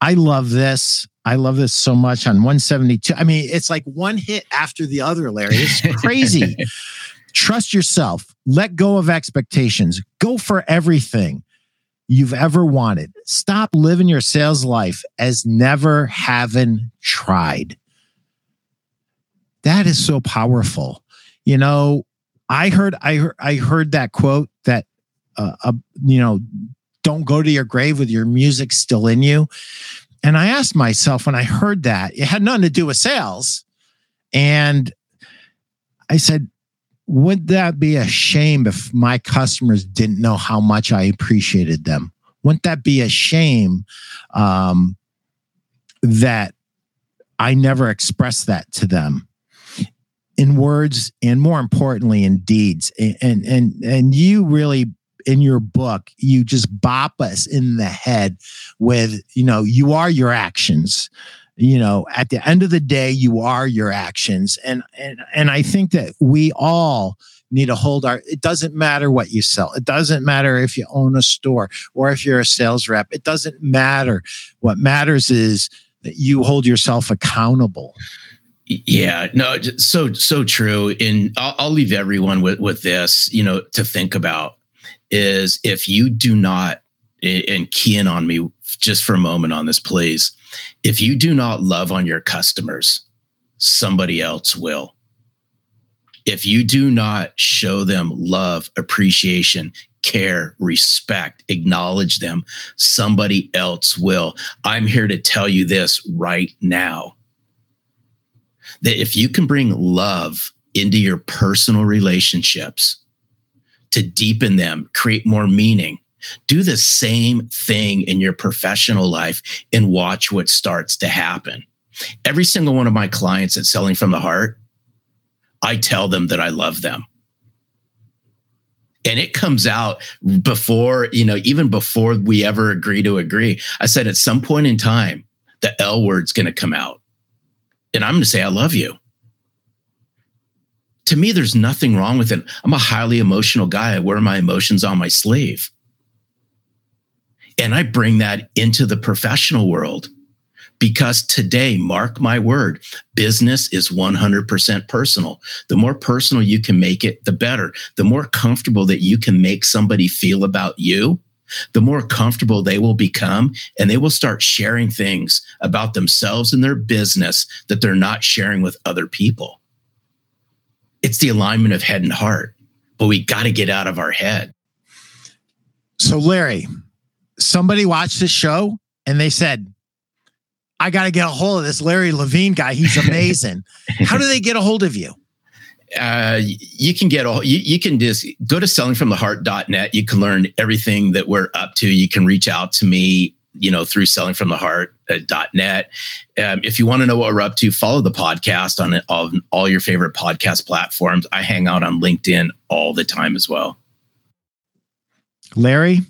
[0.00, 1.08] I love this.
[1.28, 3.12] I love this so much on 172.
[3.12, 5.56] I mean, it's like one hit after the other, Larry.
[5.56, 6.56] It's crazy.
[7.34, 8.34] Trust yourself.
[8.46, 10.00] Let go of expectations.
[10.20, 11.42] Go for everything
[12.08, 13.12] you've ever wanted.
[13.26, 17.76] Stop living your sales life as never having tried.
[19.64, 21.02] That is so powerful.
[21.44, 22.04] You know,
[22.48, 24.86] I heard I heard I heard that quote that
[25.36, 25.72] uh, uh,
[26.02, 26.40] you know
[27.02, 29.46] don't go to your grave with your music still in you.
[30.22, 33.64] And I asked myself when I heard that, it had nothing to do with sales.
[34.32, 34.92] And
[36.10, 36.48] I said,
[37.06, 42.12] would that be a shame if my customers didn't know how much I appreciated them?
[42.42, 43.84] Wouldn't that be a shame
[44.34, 44.96] um,
[46.02, 46.54] that
[47.38, 49.28] I never expressed that to them?
[50.38, 54.86] in words and more importantly in deeds and and and you really
[55.28, 58.38] in your book you just bop us in the head
[58.78, 61.10] with you know you are your actions.
[61.56, 64.58] You know at the end of the day you are your actions.
[64.64, 67.18] And and and i think that we all
[67.50, 69.72] need to hold our it doesn't matter what you sell.
[69.74, 73.08] It doesn't matter if you own a store or if you're a sales rep.
[73.10, 74.22] It doesn't matter.
[74.60, 75.68] What matters is
[76.02, 77.94] that you hold yourself accountable.
[78.66, 80.94] Yeah, no, so so true.
[81.00, 84.57] And I'll, I'll leave everyone with with this, you know, to think about.
[85.10, 86.82] Is if you do not,
[87.22, 88.48] and key in on me
[88.78, 90.32] just for a moment on this, please.
[90.84, 93.04] If you do not love on your customers,
[93.58, 94.94] somebody else will.
[96.24, 102.44] If you do not show them love, appreciation, care, respect, acknowledge them,
[102.76, 104.36] somebody else will.
[104.64, 107.16] I'm here to tell you this right now
[108.82, 113.02] that if you can bring love into your personal relationships
[113.90, 115.98] to deepen them, create more meaning,
[116.46, 121.64] do the same thing in your professional life and watch what starts to happen.
[122.24, 124.58] Every single one of my clients that's selling from the heart,
[125.62, 127.04] I tell them that I love them.
[129.04, 130.02] And it comes out
[130.42, 133.60] before you know even before we ever agree to agree.
[133.80, 135.24] I said at some point in time
[135.60, 137.00] the l word's going to come out.
[137.94, 138.98] And i'm going to say i love you
[141.08, 144.36] to me there's nothing wrong with it i'm a highly emotional guy i wear my
[144.36, 145.70] emotions on my sleeve
[147.56, 150.08] and i bring that into the professional world
[150.78, 152.80] because today, mark my word,
[153.14, 155.40] business is 100% personal.
[155.68, 157.72] The more personal you can make it, the better.
[157.96, 161.18] The more comfortable that you can make somebody feel about you,
[161.72, 166.62] the more comfortable they will become and they will start sharing things about themselves and
[166.62, 169.57] their business that they're not sharing with other people.
[171.02, 172.54] It's the alignment of head and heart,
[172.98, 174.52] but we got to get out of our head.
[175.98, 176.66] So, Larry,
[177.38, 179.72] somebody watched this show and they said,
[180.80, 182.74] I got to get a hold of this Larry Levine guy.
[182.74, 183.64] He's amazing.
[184.00, 185.14] How do they get a hold of you?
[185.98, 189.94] Uh, you can get all you, you can just go to sellingfromtheheart.net.
[189.94, 191.88] You can learn everything that we're up to.
[191.88, 195.90] You can reach out to me, you know, through sellingfromtheheart.net.
[196.38, 199.30] Um, if you want to know what we're up to, follow the podcast on all,
[199.50, 201.26] all your favorite podcast platforms.
[201.32, 203.78] I hang out on LinkedIn all the time as well.
[205.56, 206.00] Larry,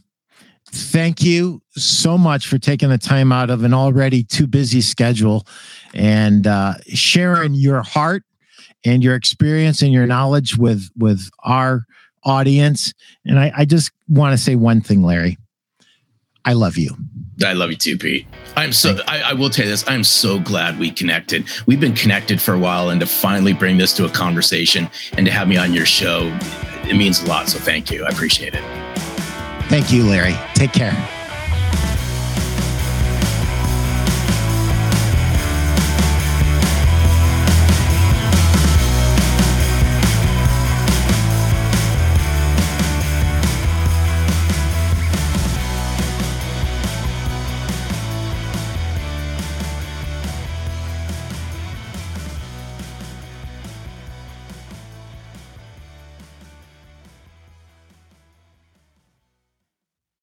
[0.73, 5.47] thank you so much for taking the time out of an already too busy schedule
[5.95, 8.25] and uh, sharing your heart
[8.85, 11.85] and your experience and your knowledge with with our
[12.25, 12.93] audience.
[13.25, 15.39] And I, I just want to say one thing, Larry.
[16.45, 16.97] I love you.
[17.45, 18.27] I love you too, Pete.
[18.57, 19.85] I'm so, I, I, will tell you this.
[19.89, 21.49] I'm so glad we connected.
[21.67, 25.25] We've been connected for a while, and to finally bring this to a conversation and
[25.27, 26.37] to have me on your show,
[26.85, 27.49] it means a lot.
[27.49, 28.05] So thank you.
[28.05, 28.65] I appreciate it.
[29.69, 30.35] Thank you, Larry.
[30.55, 31.18] Take care.